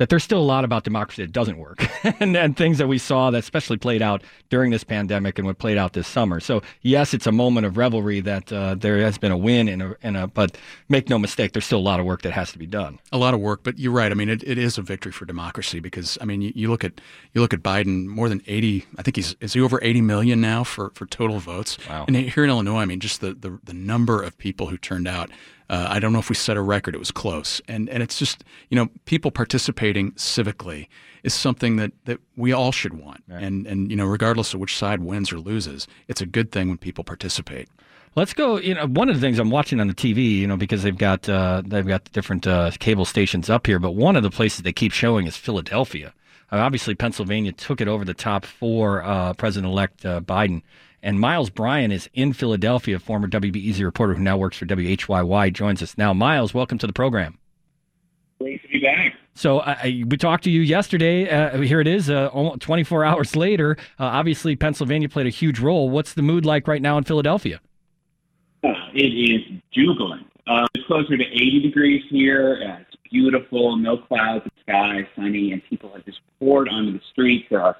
[0.00, 1.86] That there's still a lot about democracy that doesn't work
[2.20, 5.58] and, and things that we saw that especially played out during this pandemic and what
[5.58, 6.40] played out this summer.
[6.40, 9.82] So yes, it's a moment of revelry that uh, there has been a win in
[9.82, 10.56] a, in a, but
[10.88, 12.98] make no mistake, there's still a lot of work that has to be done.
[13.12, 14.10] A lot of work, but you're right.
[14.10, 16.82] I mean, it, it is a victory for democracy because I mean, you, you look
[16.82, 16.98] at
[17.34, 18.86] you look at Biden, more than 80.
[18.96, 21.76] I think he's is he over 80 million now for for total votes.
[21.86, 22.06] Wow.
[22.06, 25.06] And here in Illinois, I mean, just the the, the number of people who turned
[25.06, 25.30] out.
[25.70, 26.96] Uh, I don't know if we set a record.
[26.96, 30.88] It was close, and and it's just you know people participating civically
[31.22, 33.40] is something that, that we all should want, right.
[33.40, 36.68] and and you know regardless of which side wins or loses, it's a good thing
[36.68, 37.68] when people participate.
[38.16, 38.58] Let's go.
[38.58, 40.98] You know, one of the things I'm watching on the TV, you know, because they've
[40.98, 44.62] got uh, they've got different uh, cable stations up here, but one of the places
[44.62, 46.12] they keep showing is Philadelphia.
[46.50, 50.62] Uh, obviously, Pennsylvania took it over the top for uh, President-elect uh, Biden.
[51.02, 55.82] And Miles Bryan is in Philadelphia, former WBEZ reporter who now works for WHYY, joins
[55.82, 56.12] us now.
[56.12, 57.38] Miles, welcome to the program.
[58.38, 59.14] Great to be back.
[59.34, 61.28] So uh, we talked to you yesterday.
[61.30, 62.28] Uh, here it is, uh,
[62.60, 63.76] 24 hours later.
[63.98, 65.88] Uh, obviously, Pennsylvania played a huge role.
[65.88, 67.60] What's the mood like right now in Philadelphia?
[68.62, 69.40] Uh, it is
[69.72, 70.26] jubilant.
[70.46, 72.58] Uh, it's closer to 80 degrees here.
[72.80, 77.00] it's beautiful, no clouds, in the sky, sunny, and people have just poured onto the
[77.10, 77.46] streets.
[77.48, 77.76] There are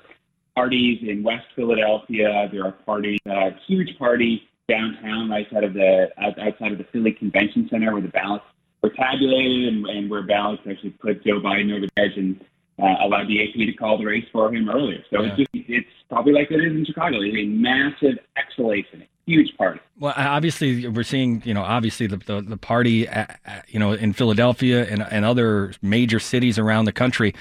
[0.61, 2.49] parties in West Philadelphia.
[2.53, 7.13] There are parties, uh, huge party downtown, right outside of the outside of the Philly
[7.13, 8.45] Convention Center, where the ballots
[8.83, 12.45] were tabulated and, and where ballots actually put Joe Biden over the edge and
[12.79, 15.03] uh, allowed the AP to call the race for him earlier.
[15.11, 15.29] So yeah.
[15.29, 17.21] it's just it's probably like it is in Chicago.
[17.23, 19.81] It's a massive exhalation, a huge party.
[19.99, 24.13] Well, obviously we're seeing, you know, obviously the the, the party, at, you know, in
[24.13, 27.35] Philadelphia and and other major cities around the country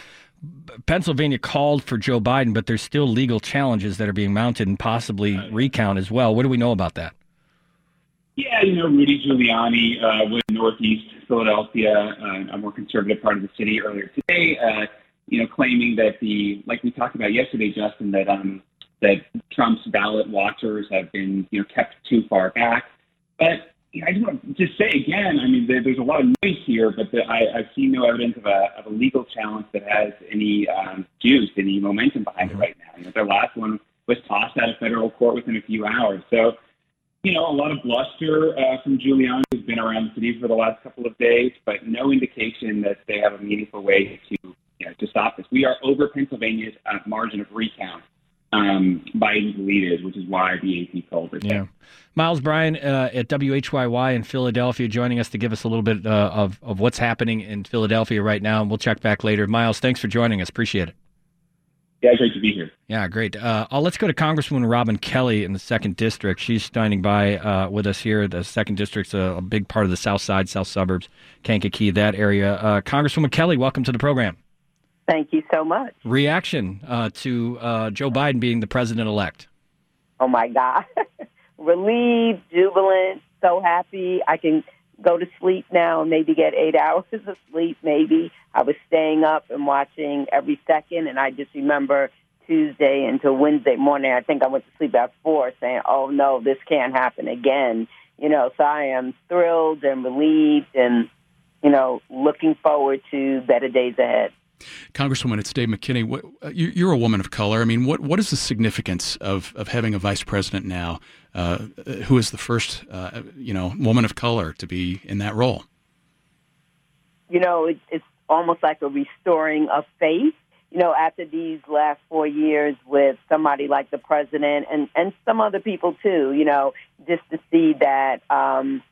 [0.86, 4.80] Pennsylvania called for Joe Biden, but there's still legal challenges that are being mounted and
[4.80, 6.34] possibly recount as well.
[6.34, 7.14] What do we know about that?
[8.36, 13.36] Yeah, you know, Rudy Giuliani uh, was in Northeast Philadelphia, uh, a more conservative part
[13.36, 14.58] of the city earlier today.
[14.58, 14.86] Uh,
[15.28, 18.64] you know, claiming that the like we talked about yesterday, Justin, that um,
[19.02, 22.86] that Trump's ballot watchers have been you know kept too far back.
[23.38, 26.28] But I just want to just say again, I mean, there, there's a lot of
[26.28, 29.66] noise here, but the, I, I've seen no evidence of a, of a legal challenge
[29.74, 32.62] that has any um, juice, any momentum behind mm-hmm.
[32.62, 32.98] it right now.
[32.98, 36.22] You know, their last one was tossed out of federal court within a few hours.
[36.30, 36.54] So,
[37.24, 40.48] you know, a lot of bluster uh, from Giuliani, who's been around the city for
[40.48, 44.56] the last couple of days, but no indication that they have a meaningful way to
[44.80, 45.46] you know, to stop this.
[45.52, 48.04] We are over Pennsylvania's uh, margin of recount
[48.52, 51.44] um, Biden's lead is, which is why the AP called it.
[51.44, 51.68] Yeah.
[52.16, 56.06] Miles Bryan uh, at WHYY in Philadelphia joining us to give us a little bit
[56.06, 58.62] uh, of, of what's happening in Philadelphia right now.
[58.62, 59.46] And we'll check back later.
[59.48, 60.50] Miles, thanks for joining us.
[60.50, 60.96] Appreciate it.
[62.02, 62.72] Yeah, great to be here.
[62.88, 63.36] Yeah, great.
[63.36, 66.40] Uh, uh let's go to Congresswoman Robin Kelly in the second district.
[66.40, 68.28] She's standing by uh, with us here.
[68.28, 71.10] The second district's a, a, big part of the South Side, South Suburbs,
[71.44, 72.56] Kankakee, that area.
[72.56, 74.38] Uh, Congresswoman Kelly, welcome to the program.
[75.10, 75.96] Thank you so much.
[76.04, 79.48] Reaction uh, to uh, Joe Biden being the president elect.
[80.20, 80.86] Oh my God.
[81.58, 84.20] Relieved, jubilant, so happy.
[84.28, 84.64] I can
[85.02, 88.32] go to sleep now and maybe get eight hours of sleep, maybe.
[88.54, 92.12] I was staying up and watching every second, and I just remember
[92.46, 94.12] Tuesday until Wednesday morning.
[94.12, 97.88] I think I went to sleep at four saying, oh no, this can't happen again.
[98.20, 101.10] You know, so I am thrilled and relieved and,
[101.64, 104.34] you know, looking forward to better days ahead.
[104.94, 106.04] Congresswoman, it's Dave McKinney.
[106.04, 107.62] What, uh, you're a woman of color.
[107.62, 111.00] I mean, what what is the significance of, of having a vice president now
[111.34, 111.58] uh,
[112.06, 115.64] who is the first, uh, you know, woman of color to be in that role?
[117.30, 120.34] You know, it, it's almost like a restoring of faith.
[120.72, 125.42] You know, after these last four years with somebody like the president and and some
[125.42, 126.34] other people too.
[126.34, 126.74] You know,
[127.08, 128.22] just to see that.
[128.30, 128.84] Um,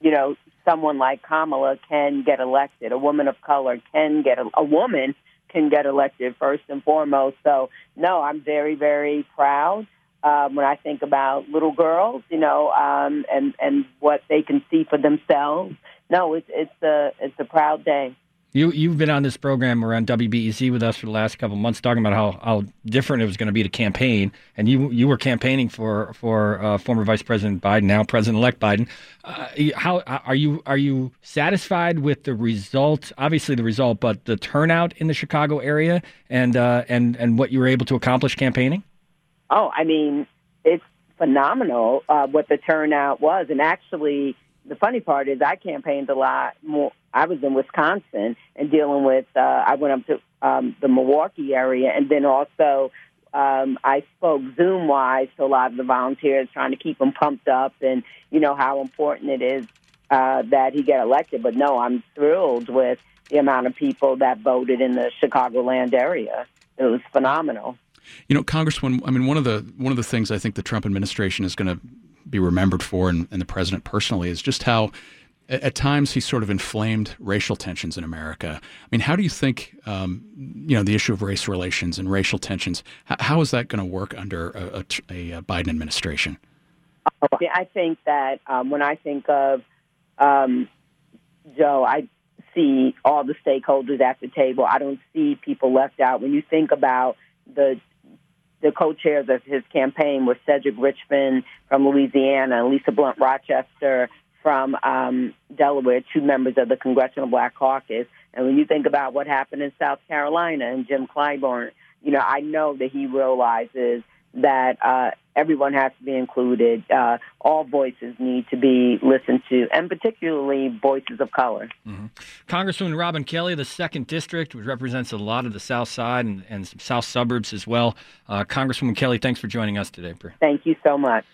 [0.00, 2.92] you know, someone like Kamala can get elected.
[2.92, 5.14] A woman of color can get a, a woman
[5.48, 7.36] can get elected first and foremost.
[7.44, 9.86] So no, I'm very very proud
[10.22, 14.64] um, when I think about little girls, you know, um, and and what they can
[14.70, 15.74] see for themselves.
[16.10, 18.16] No, it's it's a it's a proud day.
[18.54, 21.80] You you've been on this program around WBEZ with us for the last couple months,
[21.80, 25.08] talking about how, how different it was going to be to campaign, and you you
[25.08, 28.88] were campaigning for for uh, former Vice President Biden, now President elect Biden.
[29.24, 33.10] Uh, how are you are you satisfied with the result?
[33.16, 37.52] Obviously, the result, but the turnout in the Chicago area and uh, and and what
[37.52, 38.82] you were able to accomplish campaigning.
[39.48, 40.26] Oh, I mean,
[40.62, 40.84] it's
[41.16, 43.46] phenomenal uh, what the turnout was.
[43.48, 46.92] And actually, the funny part is I campaigned a lot more.
[47.12, 49.26] I was in Wisconsin and dealing with.
[49.34, 52.90] Uh, I went up to um, the Milwaukee area, and then also
[53.34, 57.12] um, I spoke Zoom wise to a lot of the volunteers, trying to keep them
[57.12, 59.66] pumped up, and you know how important it is
[60.10, 61.42] uh, that he get elected.
[61.42, 62.98] But no, I'm thrilled with
[63.30, 66.46] the amount of people that voted in the Chicagoland area.
[66.76, 67.78] It was phenomenal.
[68.28, 69.00] You know, Congressman.
[69.04, 71.54] I mean, one of the one of the things I think the Trump administration is
[71.54, 71.80] going to
[72.32, 74.90] be remembered for, and, and the president personally, is just how
[75.48, 78.58] at times he sort of inflamed racial tensions in America.
[78.62, 82.10] I mean, how do you think, um, you know, the issue of race relations and
[82.10, 86.38] racial tensions, how, how is that going to work under a, a, a, Biden administration?
[87.22, 89.62] I think that um, when I think of
[90.18, 90.68] um,
[91.56, 92.08] Joe, I
[92.54, 94.64] see all the stakeholders at the table.
[94.64, 96.22] I don't see people left out.
[96.22, 97.16] When you think about
[97.52, 97.80] the
[98.62, 104.08] the co-chairs of his campaign were Cedric Richmond from Louisiana and Lisa Blunt Rochester
[104.42, 108.06] from um, Delaware, two members of the Congressional Black Caucus.
[108.34, 111.70] And when you think about what happened in South Carolina and Jim Clyburn,
[112.02, 114.02] you know, I know that he realizes
[114.34, 116.84] that uh, everyone has to be included.
[116.90, 121.68] Uh, all voices need to be listened to, and particularly voices of color.
[121.86, 122.06] Mm-hmm.
[122.48, 126.44] Congresswoman Robin Kelly, the second district, which represents a lot of the South Side and,
[126.48, 127.96] and some South suburbs as well.
[128.28, 130.14] Uh, Congresswoman Kelly, thanks for joining us today.
[130.40, 131.24] Thank you so much.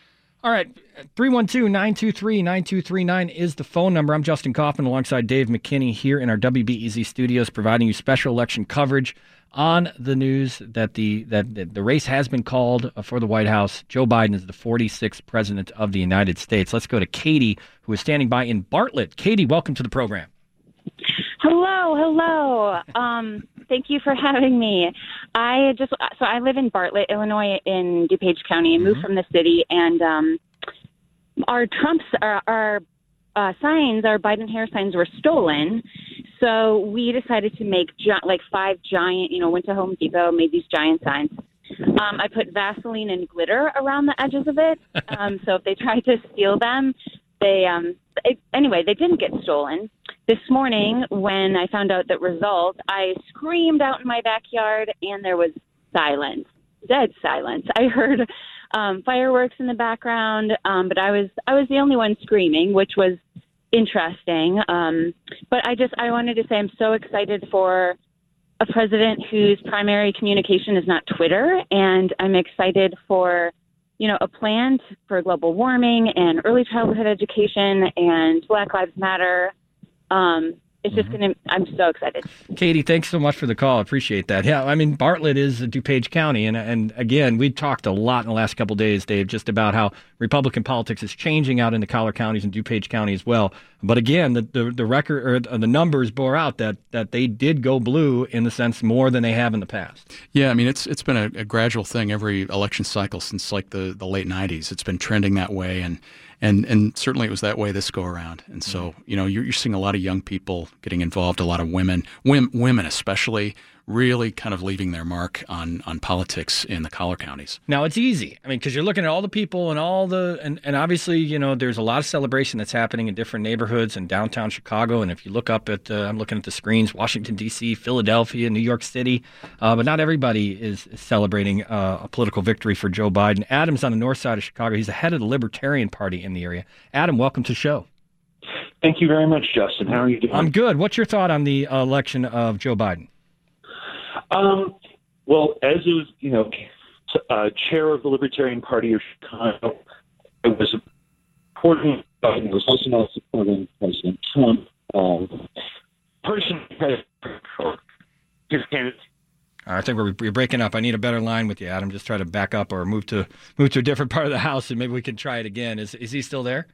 [0.44, 0.68] All right,
[1.16, 4.14] 312 923 9239 is the phone number.
[4.14, 8.64] I'm Justin Kaufman alongside Dave McKinney here in our WBEZ studios, providing you special election
[8.64, 9.16] coverage
[9.52, 13.46] on the news that the that, that the race has been called for the White
[13.46, 13.84] House.
[13.88, 16.72] Joe Biden is the 46th president of the United States.
[16.72, 19.16] Let's go to Katie, who is standing by in Bartlett.
[19.16, 20.28] Katie, welcome to the program.
[21.40, 22.80] Hello, hello.
[22.94, 24.92] Um, thank you for having me.
[25.34, 28.94] I just so I live in Bartlett, Illinois, in DuPage County, and mm-hmm.
[28.94, 29.64] moved from the city.
[29.70, 30.38] And um,
[31.46, 32.80] our Trump's our, our
[33.36, 35.82] uh, signs, our Biden hair signs, were stolen.
[36.40, 39.30] So we decided to make gi- like five giant.
[39.30, 41.30] You know, went to Home Depot, made these giant signs.
[41.80, 44.78] Um, I put Vaseline and glitter around the edges of it.
[45.18, 46.94] Um, so if they tried to steal them,
[47.40, 49.90] they um, it, anyway they didn't get stolen
[50.28, 55.24] this morning, when I found out that result, I screamed out in my backyard and
[55.24, 55.50] there was
[55.96, 56.44] silence,
[56.86, 57.64] dead silence.
[57.76, 58.20] I heard
[58.74, 62.74] um, fireworks in the background, um, but I was I was the only one screaming,
[62.74, 63.16] which was
[63.72, 64.60] interesting.
[64.68, 65.14] Um,
[65.50, 67.96] but I just I wanted to say I'm so excited for
[68.60, 73.52] a president whose primary communication is not Twitter, and I'm excited for
[73.98, 79.52] you know a plan for global warming and early childhood education and Black Lives Matter
[80.10, 81.18] um, it's just mm-hmm.
[81.18, 82.24] going to, I'm so excited.
[82.54, 83.80] Katie, thanks so much for the call.
[83.80, 84.44] Appreciate that.
[84.44, 86.46] Yeah, I mean, Bartlett is DuPage County.
[86.46, 89.74] And, and again, we talked a lot in the last couple days, Dave, just about
[89.74, 93.52] how Republican politics is changing out in the collar counties and DuPage County as well.
[93.82, 97.60] But again, the, the, the record or the numbers bore out that, that they did
[97.60, 100.12] go blue in the sense more than they have in the past.
[100.32, 103.70] Yeah, I mean, it's it's been a, a gradual thing every election cycle since like
[103.70, 104.70] the, the late 90s.
[104.70, 105.80] It's been trending that way.
[105.82, 105.98] And
[106.40, 108.42] and and certainly it was that way this go around.
[108.46, 109.02] And so mm-hmm.
[109.06, 111.68] you know you're, you're seeing a lot of young people getting involved, a lot of
[111.68, 113.54] women, women, women especially
[113.88, 117.58] really kind of leaving their mark on on politics in the collar counties.
[117.66, 118.38] Now it's easy.
[118.44, 121.18] I mean, because you're looking at all the people and all the and, and obviously
[121.18, 125.02] you know there's a lot of celebration that's happening in different neighborhoods in downtown Chicago.
[125.02, 128.50] And if you look up at uh, I'm looking at the screens, Washington D.C., Philadelphia,
[128.50, 129.24] New York City,
[129.60, 133.44] uh, but not everybody is celebrating uh, a political victory for Joe Biden.
[133.48, 134.76] Adam's on the north side of Chicago.
[134.76, 136.66] He's the head of the Libertarian Party in the area.
[136.92, 137.86] Adam, welcome to the show.
[138.82, 139.88] Thank you very much, Justin.
[139.88, 140.34] How are you doing?
[140.34, 140.76] I'm good.
[140.76, 143.08] What's your thought on the election of Joe Biden?
[144.30, 144.74] Um,
[145.26, 146.50] well, as was, you know,
[147.30, 149.78] uh, chair of the Libertarian Party of Chicago,
[150.44, 150.74] I was
[151.54, 154.68] supporting Biden, was also not supporting President Trump.
[154.94, 155.48] Um,
[156.24, 156.66] personally,
[158.50, 158.98] his candidacy
[159.68, 160.74] I think we're, we're breaking up.
[160.74, 161.90] I need a better line with you, Adam.
[161.90, 163.26] Just try to back up or move to
[163.58, 165.78] move to a different part of the house, and maybe we can try it again.
[165.78, 166.66] Is is he still there?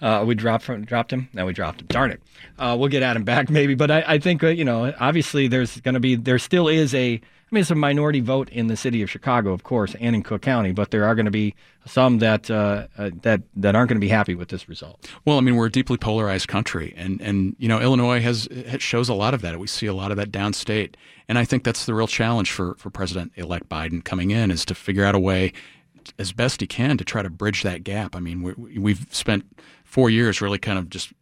[0.00, 1.28] Uh, we dropped from, dropped him.
[1.32, 1.86] No, we dropped him.
[1.88, 2.22] Darn it.
[2.58, 5.80] Uh, we'll get Adam back maybe, but I, I think uh, you know obviously there's
[5.80, 8.76] going to be there still is a I mean, it's a minority vote in the
[8.76, 11.56] city of Chicago, of course, and in Cook County, but there are going to be
[11.84, 15.10] some that uh, uh, that that aren't going to be happy with this result.
[15.24, 19.08] Well, I mean, we're a deeply polarized country, and and you know, Illinois has shows
[19.08, 19.58] a lot of that.
[19.58, 20.94] We see a lot of that downstate,
[21.28, 24.74] and I think that's the real challenge for for President-elect Biden coming in is to
[24.76, 25.52] figure out a way
[26.20, 28.14] as best he can to try to bridge that gap.
[28.14, 29.44] I mean, we, we've spent
[29.90, 31.12] four years really kind of just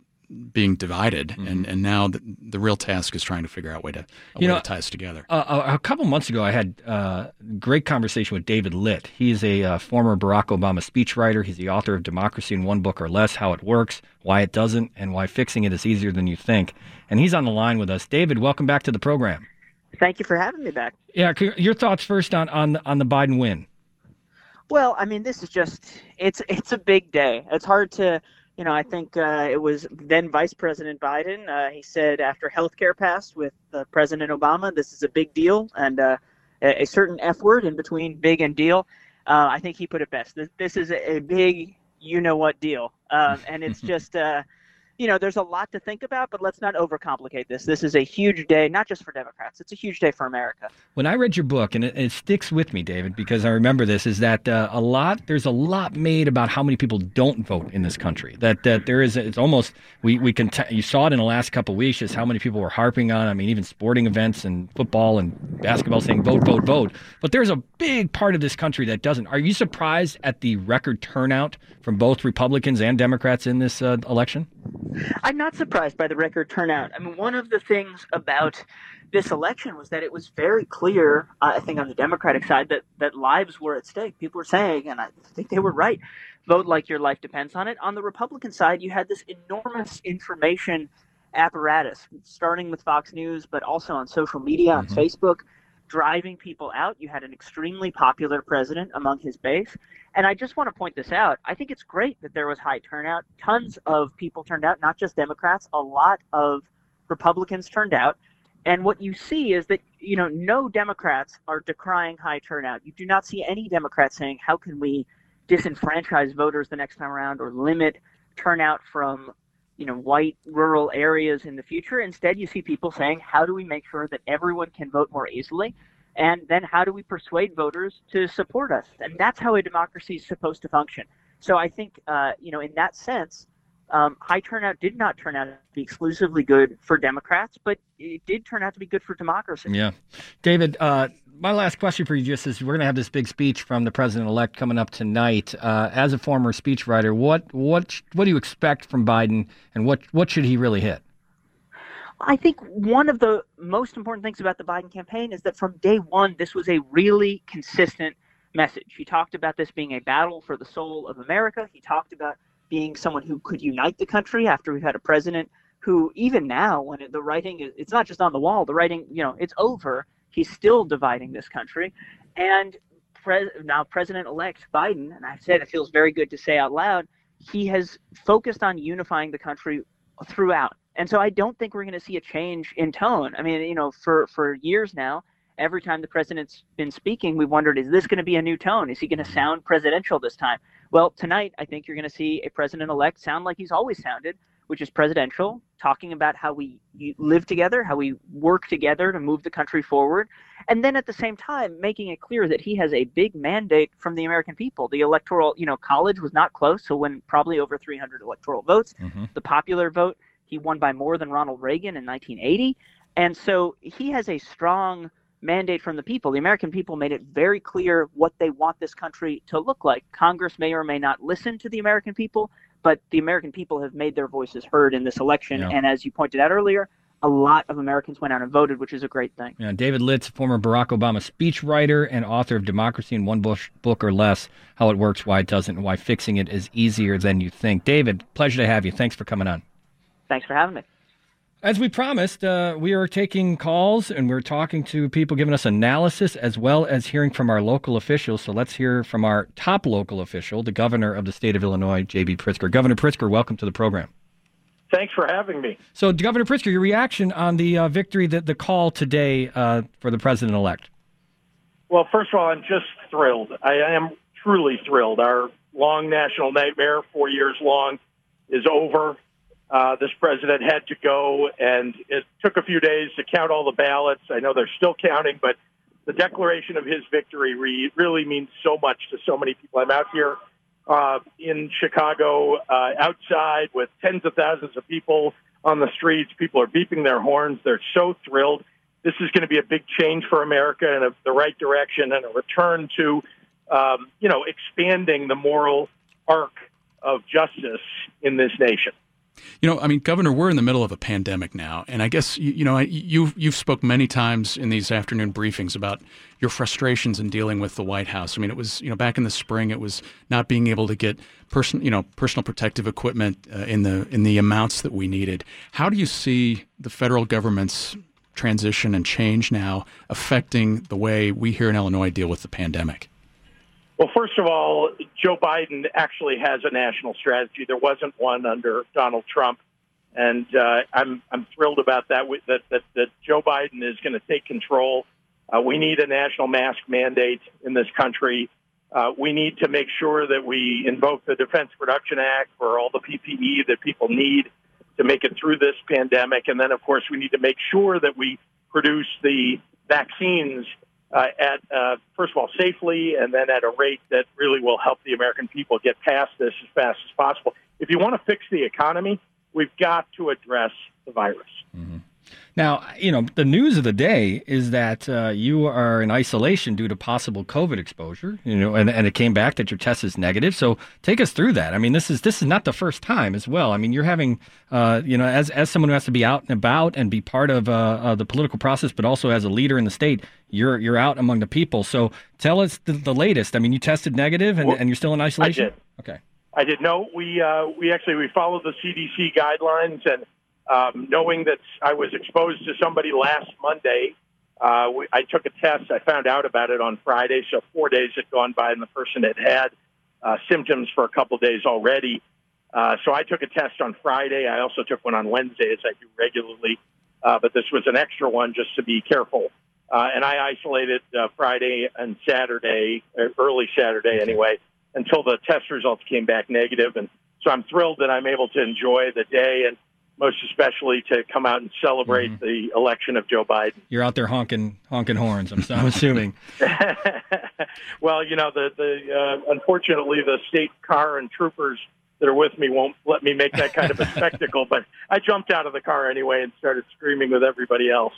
[0.52, 1.46] being divided, Mm-hmm.
[1.46, 4.00] and, and now the, the real task is trying to figure out a way to,
[4.00, 4.04] a
[4.38, 5.24] You way know, to tie us together.
[5.31, 7.28] Uh, a, a couple months ago, I had uh,
[7.59, 9.09] great conversation with David Litt.
[9.16, 11.43] He's a uh, former Barack Obama speechwriter.
[11.47, 14.53] He's the author of Democracy in One Book or Less: How It Works, Why It
[14.53, 16.74] Doesn't, and Why Fixing It is Easier Than You Think.
[17.09, 18.07] And he's on the line with us.
[18.07, 19.47] David, welcome back to the program.
[19.99, 20.93] Thank you for having me back.
[21.14, 23.66] Yeah, your thoughts first on on the, on the Biden win.
[24.68, 27.47] Well, I mean, this is just it's it's a big day.
[27.51, 28.20] It's hard to,
[28.59, 31.48] you know, I think uh, it was then Vice President Biden.
[31.48, 35.32] Uh, he said after health care passed with uh, President Obama, this is a big
[35.32, 36.16] deal, and uh,
[36.61, 38.84] a, a certain F word in between big and deal.
[39.28, 40.34] Uh, I think he put it best.
[40.34, 44.16] This, this is a, a big, you know what deal, um, and it's just.
[44.99, 47.64] You know, there's a lot to think about, but let's not overcomplicate this.
[47.64, 49.61] This is a huge day, not just for Democrats.
[49.61, 50.68] It's a huge day for America.
[50.94, 53.86] When I read your book, and it, it sticks with me, David, because I remember
[53.86, 57.46] this, is that uh, a lot there's a lot made about how many people don't
[57.46, 58.34] vote in this country.
[58.40, 59.72] That that there is it's almost
[60.03, 62.24] we we can t- you saw it in the last couple of weeks just how
[62.26, 63.28] many people were harping on.
[63.28, 66.92] I mean, even sporting events and football and basketball saying vote, vote, vote.
[67.20, 69.28] But there's a big part of this country that doesn't.
[69.28, 73.96] Are you surprised at the record turnout from both Republicans and Democrats in this uh,
[74.09, 74.49] election?
[75.22, 76.91] I'm not surprised by the record turnout.
[76.95, 78.62] I mean, one of the things about
[79.12, 82.68] this election was that it was very clear, uh, I think, on the Democratic side,
[82.68, 84.18] that, that lives were at stake.
[84.18, 85.99] People were saying, and I think they were right,
[86.47, 87.78] vote like your life depends on it.
[87.82, 90.89] On the Republican side, you had this enormous information
[91.34, 95.41] apparatus, starting with Fox News, but also on social media, on Facebook,
[95.89, 96.97] driving people out.
[96.99, 99.76] You had an extremely popular president among his base.
[100.14, 101.39] And I just want to point this out.
[101.45, 103.24] I think it's great that there was high turnout.
[103.43, 106.62] Tons of people turned out, not just Democrats, a lot of
[107.09, 108.16] Republicans turned out.
[108.66, 112.84] And what you see is that, you know, no Democrats are decrying high turnout.
[112.84, 115.07] You do not see any Democrats saying, how can we
[115.49, 117.99] disenfranchise voters the next time around or limit
[118.36, 119.32] turnout from,
[119.79, 122.01] you know, white rural areas in the future.
[122.01, 125.29] Instead, you see people saying, how do we make sure that everyone can vote more
[125.29, 125.74] easily?
[126.16, 128.87] And then how do we persuade voters to support us?
[128.99, 131.05] And that's how a democracy is supposed to function.
[131.39, 133.47] So I think, uh, you know, in that sense,
[133.91, 138.20] um, high turnout did not turn out to be exclusively good for Democrats, but it
[138.26, 139.70] did turn out to be good for democracy.
[139.72, 139.93] Yeah.
[140.43, 141.09] David, uh,
[141.41, 143.84] my last question for you just is we're going to have this big speech from
[143.84, 145.55] the president elect coming up tonight.
[145.61, 150.01] Uh, as a former speechwriter, what what what do you expect from Biden, and what
[150.12, 151.03] what should he really hit?
[152.20, 155.76] I think one of the most important things about the Biden campaign is that from
[155.76, 158.16] day one, this was a really consistent
[158.55, 158.95] message.
[158.97, 161.68] He talked about this being a battle for the soul of America.
[161.72, 162.34] He talked about
[162.68, 166.82] being someone who could unite the country after we've had a president who, even now,
[166.82, 169.55] when the writing is, it's not just on the wall, the writing, you know, it's
[169.57, 170.05] over.
[170.31, 171.93] He's still dividing this country.
[172.37, 172.76] And
[173.14, 177.07] pre- now President-elect Biden, and I've said it feels very good to say out loud,
[177.53, 179.83] he has focused on unifying the country
[180.26, 180.74] throughout.
[180.97, 183.35] And so I don't think we're going to see a change in tone.
[183.39, 185.22] I mean, you know, for, for years now,
[185.57, 188.57] every time the president's been speaking, we've wondered, is this going to be a new
[188.57, 188.91] tone?
[188.91, 190.59] Is he going to sound presidential this time?
[190.91, 194.03] Well, tonight, I think you're going to see a president elect sound like he's always
[194.03, 194.37] sounded,
[194.69, 196.79] which is presidential, talking about how we
[197.19, 200.29] live together, how we work together to move the country forward.
[200.69, 203.91] And then at the same time, making it clear that he has a big mandate
[203.99, 204.87] from the American people.
[204.89, 208.95] The electoral, you know, college was not close, so when probably over 300 electoral votes.
[209.01, 209.25] Mm-hmm.
[209.35, 212.77] The popular vote, he won by more than Ronald Reagan in 1980.
[213.16, 215.11] And so he has a strong
[215.41, 216.33] mandate from the people.
[216.33, 220.05] The American people made it very clear what they want this country to look like.
[220.12, 222.51] Congress may or may not listen to the American people,
[222.83, 225.61] but the American people have made their voices heard in this election.
[225.61, 225.70] Yeah.
[225.70, 226.89] And as you pointed out earlier,
[227.22, 229.57] a lot of Americans went out and voted, which is a great thing.
[229.59, 234.05] Yeah, David Litt, former Barack Obama speechwriter and author of Democracy in One Bush Book
[234.05, 237.41] or Less How It Works, Why It Doesn't, and Why Fixing It is Easier Than
[237.41, 237.85] You Think.
[237.85, 238.93] David, pleasure to have you.
[238.93, 239.62] Thanks for coming on.
[240.29, 240.83] Thanks for having me.
[241.61, 245.66] As we promised, uh, we are taking calls and we're talking to people giving us
[245.66, 248.42] analysis as well as hearing from our local officials.
[248.42, 252.04] So let's hear from our top local official, the governor of the state of Illinois,
[252.04, 252.36] J.B.
[252.36, 252.70] Pritzker.
[252.70, 254.09] Governor Pritzker, welcome to the program.
[254.92, 255.76] Thanks for having me.
[255.94, 260.12] So, Governor Pritzker, your reaction on the uh, victory, the, the call today uh, for
[260.12, 260.90] the president elect?
[261.88, 263.52] Well, first of all, I'm just thrilled.
[263.62, 264.11] I am
[264.44, 265.18] truly thrilled.
[265.18, 267.98] Our long national nightmare, four years long,
[268.48, 269.16] is over.
[269.71, 273.64] Uh, this president had to go, and it took a few days to count all
[273.64, 274.23] the ballots.
[274.31, 275.57] I know they're still counting, but
[276.07, 279.81] the declaration of his victory re- really means so much to so many people.
[279.81, 280.37] I'm out here
[280.87, 286.31] uh, in Chicago, uh, outside with tens of thousands of people on the streets.
[286.39, 287.61] People are beeping their horns.
[287.62, 288.64] They're so thrilled.
[289.03, 292.12] This is going to be a big change for America in a, the right direction
[292.12, 293.23] and a return to,
[293.71, 295.91] um, you know, expanding the moral
[296.27, 296.55] arc
[297.03, 297.85] of justice
[298.23, 298.93] in this nation.
[299.61, 302.09] You know, I mean, Governor, we're in the middle of a pandemic now, and I
[302.09, 306.01] guess you, you know you've you've spoke many times in these afternoon briefings about
[306.41, 308.39] your frustrations in dealing with the White House.
[308.39, 310.86] I mean, it was you know back in the spring, it was not being able
[310.86, 311.18] to get
[311.51, 315.45] person you know personal protective equipment uh, in the in the amounts that we needed.
[315.72, 317.97] How do you see the federal government's
[318.34, 323.11] transition and change now affecting the way we here in Illinois deal with the pandemic?
[323.99, 324.90] Well, first of all,
[325.20, 327.64] Joe Biden actually has a national strategy.
[327.66, 329.59] There wasn't one under Donald Trump,
[330.14, 332.22] and uh, I'm I'm thrilled about that.
[332.46, 335.05] That that, that Joe Biden is going to take control.
[335.53, 338.49] Uh, we need a national mask mandate in this country.
[338.92, 342.90] Uh, we need to make sure that we invoke the Defense Production Act for all
[342.92, 344.49] the PPE that people need
[344.96, 347.99] to make it through this pandemic, and then, of course, we need to make sure
[347.99, 348.38] that we
[348.70, 350.66] produce the vaccines
[351.12, 354.78] uh, at uh, first of all safely, and then at a rate that really will
[354.78, 357.54] help the American people get past this as fast as possible.
[357.78, 359.20] If you want to fix the economy,
[359.52, 360.72] we've got to address
[361.06, 361.48] the virus.
[361.76, 361.98] Mm-hmm.
[362.57, 366.74] Now, you know, the news of the day is that uh, you are in isolation
[366.74, 368.39] due to possible COVID exposure.
[368.43, 370.57] You know, and, and it came back that your test is negative.
[370.57, 371.72] So take us through that.
[371.72, 373.72] I mean, this is this is not the first time as well.
[373.72, 374.41] I mean, you're having,
[374.72, 377.20] uh, you know, as as someone who has to be out and about and be
[377.20, 380.24] part of uh, uh the political process, but also as a leader in the state,
[380.51, 381.85] you're you're out among the people.
[381.85, 383.55] So tell us the, the latest.
[383.55, 385.66] I mean, you tested negative and, well, and you're still in isolation.
[385.66, 385.74] I did.
[386.01, 386.18] Okay.
[386.55, 386.81] I did.
[386.81, 390.26] No, we uh, we actually we followed the CDC guidelines and
[390.69, 394.14] um, knowing that I was exposed to somebody last Monday,
[394.61, 395.91] uh, we, I took a test.
[395.91, 398.87] I found out about it on Friday, so four days had gone by, and the
[398.89, 399.69] person had had
[400.23, 402.23] uh, symptoms for a couple of days already.
[402.73, 404.47] Uh, so I took a test on Friday.
[404.47, 406.79] I also took one on Wednesday, as I do regularly,
[407.23, 409.49] uh, but this was an extra one just to be careful.
[409.91, 413.03] Uh, and I isolated uh, Friday and Saturday,
[413.39, 414.59] early Saturday anyway,
[414.95, 416.97] until the test results came back negative.
[416.97, 417.09] And
[417.43, 419.79] so I'm thrilled that I'm able to enjoy the day and
[420.19, 422.45] most especially to come out and celebrate mm-hmm.
[422.45, 423.75] the election of Joe Biden.
[423.89, 425.53] You're out there honking honking horns.
[425.53, 426.35] I'm, I'm assuming.
[428.01, 431.79] well, you know, the the uh, unfortunately the state car and troopers
[432.21, 434.66] that are with me won't let me make that kind of a spectacle.
[434.69, 438.14] But I jumped out of the car anyway and started screaming with everybody else.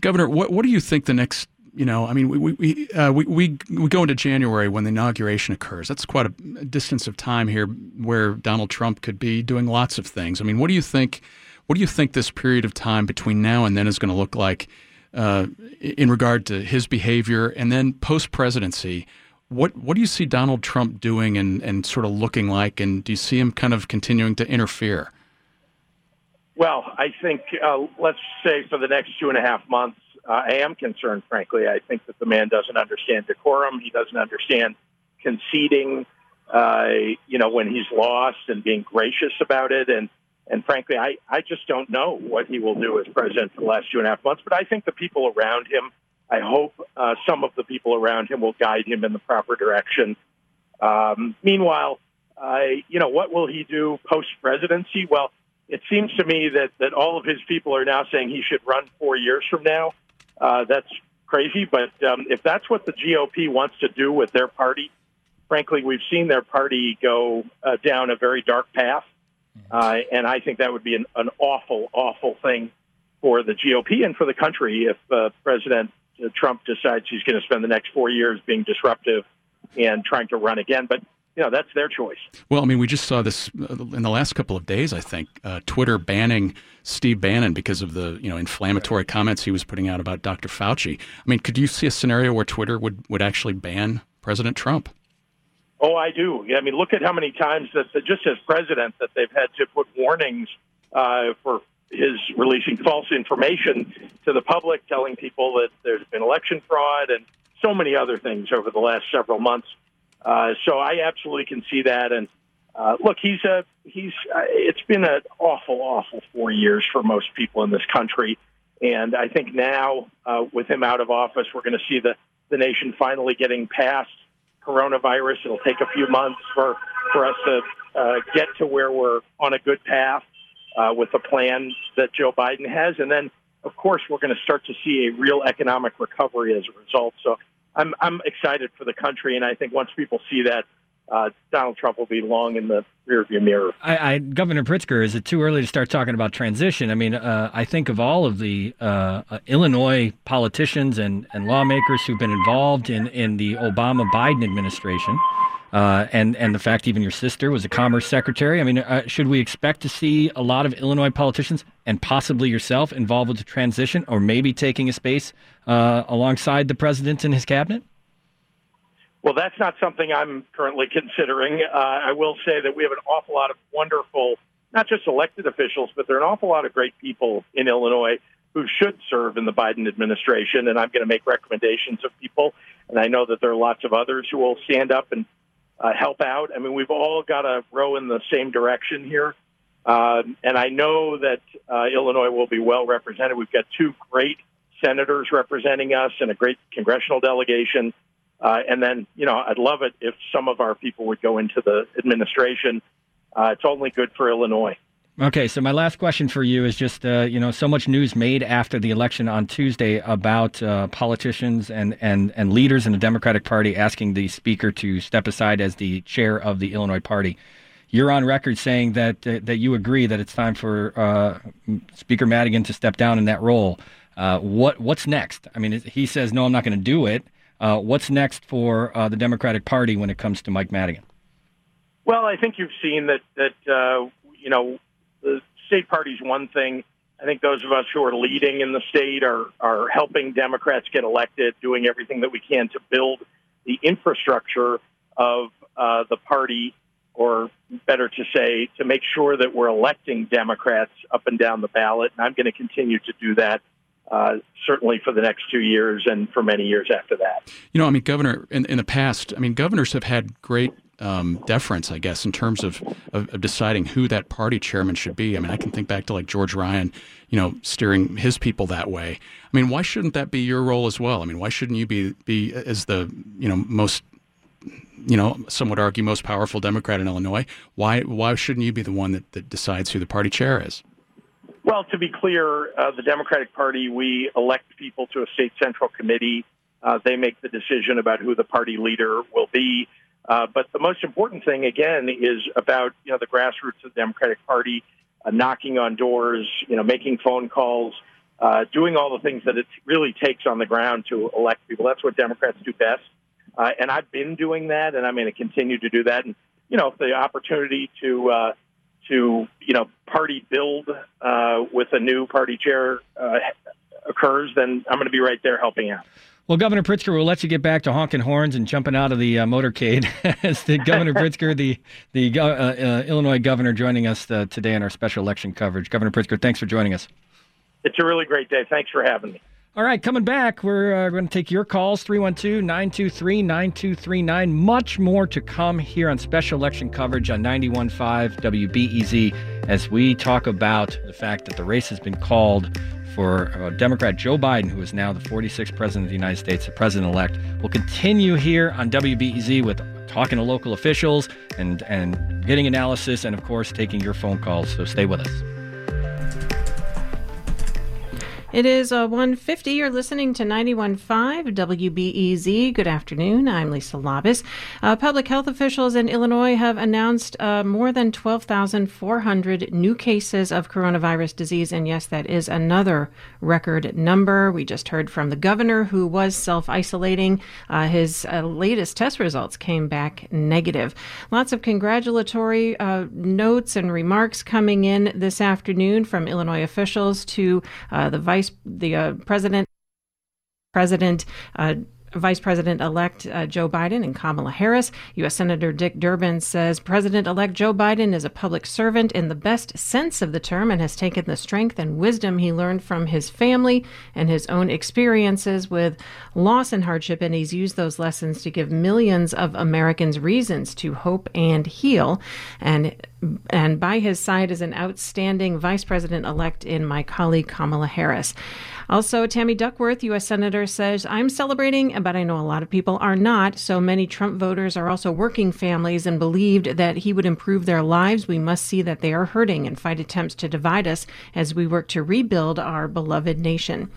[0.00, 3.12] Governor, what what do you think the next you know, I mean, we we, uh,
[3.12, 5.88] we we we go into January when the inauguration occurs.
[5.88, 10.06] That's quite a distance of time here, where Donald Trump could be doing lots of
[10.06, 10.40] things.
[10.40, 11.20] I mean, what do you think?
[11.66, 14.14] What do you think this period of time between now and then is going to
[14.14, 14.68] look like
[15.14, 15.46] uh,
[15.80, 19.06] in regard to his behavior, and then post presidency?
[19.48, 23.02] What what do you see Donald Trump doing and and sort of looking like, and
[23.02, 25.10] do you see him kind of continuing to interfere?
[26.56, 29.98] Well, I think uh, let's say for the next two and a half months
[30.28, 31.66] I am concerned, frankly.
[31.68, 33.80] I think that the man doesn't understand decorum.
[33.80, 34.74] He doesn't understand
[35.22, 36.06] conceding,
[36.52, 36.88] uh,
[37.26, 39.88] you know, when he's lost and being gracious about it.
[39.88, 40.08] And,
[40.46, 43.66] and frankly, I, I just don't know what he will do as president for the
[43.66, 44.42] last two and a half months.
[44.44, 45.90] But I think the people around him,
[46.30, 49.56] I hope uh, some of the people around him will guide him in the proper
[49.56, 50.16] direction.
[50.80, 51.98] Um, meanwhile,
[52.36, 55.06] uh, you know, what will he do post presidency?
[55.08, 55.30] Well,
[55.68, 58.60] it seems to me that, that all of his people are now saying he should
[58.66, 59.92] run four years from now.
[60.40, 60.88] Uh, that's
[61.26, 64.90] crazy, but um, if that's what the GOP wants to do with their party,
[65.48, 69.04] frankly, we've seen their party go uh, down a very dark path,
[69.70, 72.70] uh, and I think that would be an, an awful, awful thing
[73.20, 75.90] for the GOP and for the country if uh, President
[76.34, 79.24] Trump decides he's going to spend the next four years being disruptive
[79.76, 80.86] and trying to run again.
[80.86, 81.00] But
[81.36, 82.18] you know that's their choice.
[82.48, 84.92] Well, I mean, we just saw this uh, in the last couple of days.
[84.92, 89.50] I think uh, Twitter banning Steve Bannon because of the you know inflammatory comments he
[89.50, 90.48] was putting out about Dr.
[90.48, 90.98] Fauci.
[91.00, 94.88] I mean, could you see a scenario where Twitter would would actually ban President Trump?
[95.80, 96.44] Oh, I do.
[96.48, 99.30] Yeah, I mean, look at how many times that the, just as president that they've
[99.30, 100.48] had to put warnings
[100.92, 101.60] uh, for
[101.90, 103.92] his releasing false information
[104.24, 107.24] to the public, telling people that there's been election fraud and
[107.60, 109.68] so many other things over the last several months.
[110.24, 112.12] Uh, so I absolutely can see that.
[112.12, 112.28] And
[112.74, 114.12] uh, look, he's a he's.
[114.34, 118.38] Uh, it's been an awful, awful four years for most people in this country,
[118.80, 122.16] and I think now uh, with him out of office, we're going to see the
[122.50, 124.10] the nation finally getting past
[124.66, 125.36] coronavirus.
[125.44, 126.76] It'll take a few months for
[127.12, 127.60] for us to
[127.94, 130.24] uh, get to where we're on a good path
[130.76, 133.30] uh, with the plan that Joe Biden has, and then
[133.62, 137.14] of course we're going to start to see a real economic recovery as a result.
[137.22, 137.38] So
[137.76, 140.64] I'm I'm excited for the country, and I think once people see that,
[141.08, 143.72] uh, Donald Trump will be long in the rearview mirror.
[143.82, 146.90] I, I, Governor Pritzker, is it too early to start talking about transition?
[146.90, 151.46] I mean, uh, I think of all of the uh, uh Illinois politicians and, and
[151.46, 155.18] lawmakers who've been involved in, in the Obama Biden administration.
[155.74, 158.60] Uh, and and the fact even your sister was a commerce secretary.
[158.60, 162.48] I mean, uh, should we expect to see a lot of Illinois politicians and possibly
[162.48, 165.32] yourself involved with the transition, or maybe taking a space
[165.66, 167.82] uh, alongside the president and his cabinet?
[169.22, 171.60] Well, that's not something I'm currently considering.
[171.62, 174.36] Uh, I will say that we have an awful lot of wonderful,
[174.72, 178.18] not just elected officials, but there are an awful lot of great people in Illinois
[178.52, 182.54] who should serve in the Biden administration, and I'm going to make recommendations of people.
[182.88, 185.24] And I know that there are lots of others who will stand up and
[185.78, 186.50] uh, help out.
[186.54, 189.34] I mean, we've all got to row in the same direction here.
[189.84, 193.36] Uh, and I know that uh, Illinois will be well represented.
[193.36, 194.38] We've got two great
[194.82, 197.92] senators representing us and a great congressional delegation.
[198.40, 201.38] Uh, and then, you know, I'd love it if some of our people would go
[201.38, 202.82] into the administration.
[203.34, 204.76] Uh, it's only good for Illinois.
[205.20, 208.16] Okay, so my last question for you is just uh, you know so much news
[208.16, 212.98] made after the election on Tuesday about uh, politicians and, and and leaders in the
[212.98, 217.38] Democratic Party asking the Speaker to step aside as the chair of the Illinois Party.
[217.90, 221.38] You're on record saying that uh, that you agree that it's time for uh,
[221.94, 223.78] Speaker Madigan to step down in that role.
[224.16, 225.46] Uh, what what's next?
[225.54, 227.24] I mean, he says no, I'm not going to do it.
[227.60, 231.04] Uh, what's next for the Democratic Party when it comes to Mike Madigan?
[232.04, 234.10] Well, I think you've seen that that
[234.42, 234.80] you know
[235.24, 236.84] the state party's one thing.
[237.20, 240.86] I think those of us who are leading in the state are are helping Democrats
[240.92, 243.20] get elected, doing everything that we can to build
[243.64, 244.78] the infrastructure
[245.16, 246.74] of uh, the party,
[247.14, 247.50] or
[247.86, 252.12] better to say, to make sure that we're electing Democrats up and down the ballot.
[252.16, 253.62] And I'm going to continue to do that.
[254.10, 254.34] Uh,
[254.66, 257.50] certainly for the next two years and for many years after that.
[257.72, 260.74] You know, I mean, Governor, in, in the past, I mean, governors have had great
[261.00, 262.82] um, deference, I guess, in terms of,
[263.12, 265.36] of, of, deciding who that party chairman should be.
[265.36, 266.92] I mean, I can think back to like George Ryan,
[267.28, 269.18] you know, steering his people that way.
[269.52, 271.22] I mean, why shouldn't that be your role as well?
[271.22, 274.02] I mean, why shouldn't you be be as the you know most
[275.06, 277.44] you know, some would argue most powerful Democrat in Illinois.
[277.74, 280.82] Why why shouldn't you be the one that, that decides who the party chair is?
[281.64, 285.88] Well, to be clear, uh, the Democratic Party, we elect people to a state central
[285.88, 286.44] committee.
[286.82, 289.88] Uh, they make the decision about who the party leader will be.
[290.26, 294.00] Uh, but the most important thing, again, is about you know the grassroots of the
[294.00, 294.82] Democratic Party,
[295.24, 297.94] uh, knocking on doors, you know, making phone calls,
[298.38, 301.84] uh, doing all the things that it really takes on the ground to elect people.
[301.86, 303.02] That's what Democrats do best,
[303.58, 306.24] uh, and I've been doing that, and I'm going to continue to do that.
[306.24, 306.34] And
[306.70, 308.52] you know, if the opportunity to uh,
[309.08, 310.88] to you know party build
[311.20, 313.38] uh, with a new party chair uh,
[314.08, 316.06] occurs, then I'm going to be right there helping out.
[316.46, 319.18] Well, Governor Pritzker, we'll let you get back to honking horns and jumping out of
[319.18, 320.06] the uh, motorcade.
[320.42, 321.78] As the Governor Pritzker, the
[322.12, 325.88] the uh, uh, Illinois governor, joining us uh, today in our special election coverage.
[325.88, 327.08] Governor Pritzker, thanks for joining us.
[327.82, 328.66] It's a really great day.
[328.68, 329.40] Thanks for having me.
[329.74, 334.54] All right, coming back, we're uh, going to take your calls 312 923 9239.
[334.54, 339.34] Much more to come here on special election coverage on 91.5 WBEZ
[339.66, 342.78] as we talk about the fact that the race has been called
[343.14, 346.66] for uh, Democrat Joe Biden, who is now the 46th president of the United States,
[346.66, 347.38] the president elect.
[347.60, 353.34] We'll continue here on WBEZ with talking to local officials and, and getting analysis and,
[353.34, 354.68] of course, taking your phone calls.
[354.74, 355.53] So stay with us.
[358.54, 359.72] It is uh, 150.
[359.72, 362.72] You're listening to 91.5 WBEZ.
[362.72, 363.48] Good afternoon.
[363.48, 364.44] I'm Lisa Labuz.
[364.80, 370.70] Uh, public health officials in Illinois have announced uh, more than 12,400 new cases of
[370.70, 371.72] coronavirus disease.
[371.72, 374.52] And yes, that is another record number.
[374.52, 377.40] We just heard from the governor who was self isolating.
[377.68, 380.94] Uh, his uh, latest test results came back negative.
[381.32, 387.60] Lots of congratulatory uh, notes and remarks coming in this afternoon from Illinois officials to
[387.90, 389.68] the vice vice the uh, president
[390.72, 391.24] president
[391.56, 391.74] uh,
[392.14, 394.92] Vice President elect uh, Joe Biden and Kamala Harris.
[395.16, 395.34] U.S.
[395.34, 399.76] Senator Dick Durbin says President elect Joe Biden is a public servant in the best
[399.76, 403.30] sense of the term and has taken the strength and wisdom he learned from his
[403.30, 403.84] family
[404.14, 405.98] and his own experiences with
[406.34, 410.94] loss and hardship, and he's used those lessons to give millions of Americans reasons to
[410.94, 412.20] hope and heal.
[412.60, 412.94] And
[413.50, 418.34] and by his side is an outstanding vice president elect in my colleague Kamala Harris.
[418.88, 420.26] Also, Tammy Duckworth, U.S.
[420.26, 423.58] Senator, says, I'm celebrating, but I know a lot of people are not.
[423.58, 427.82] So many Trump voters are also working families and believed that he would improve their
[427.82, 428.28] lives.
[428.28, 431.66] We must see that they are hurting and fight attempts to divide us as we
[431.66, 433.90] work to rebuild our beloved nation.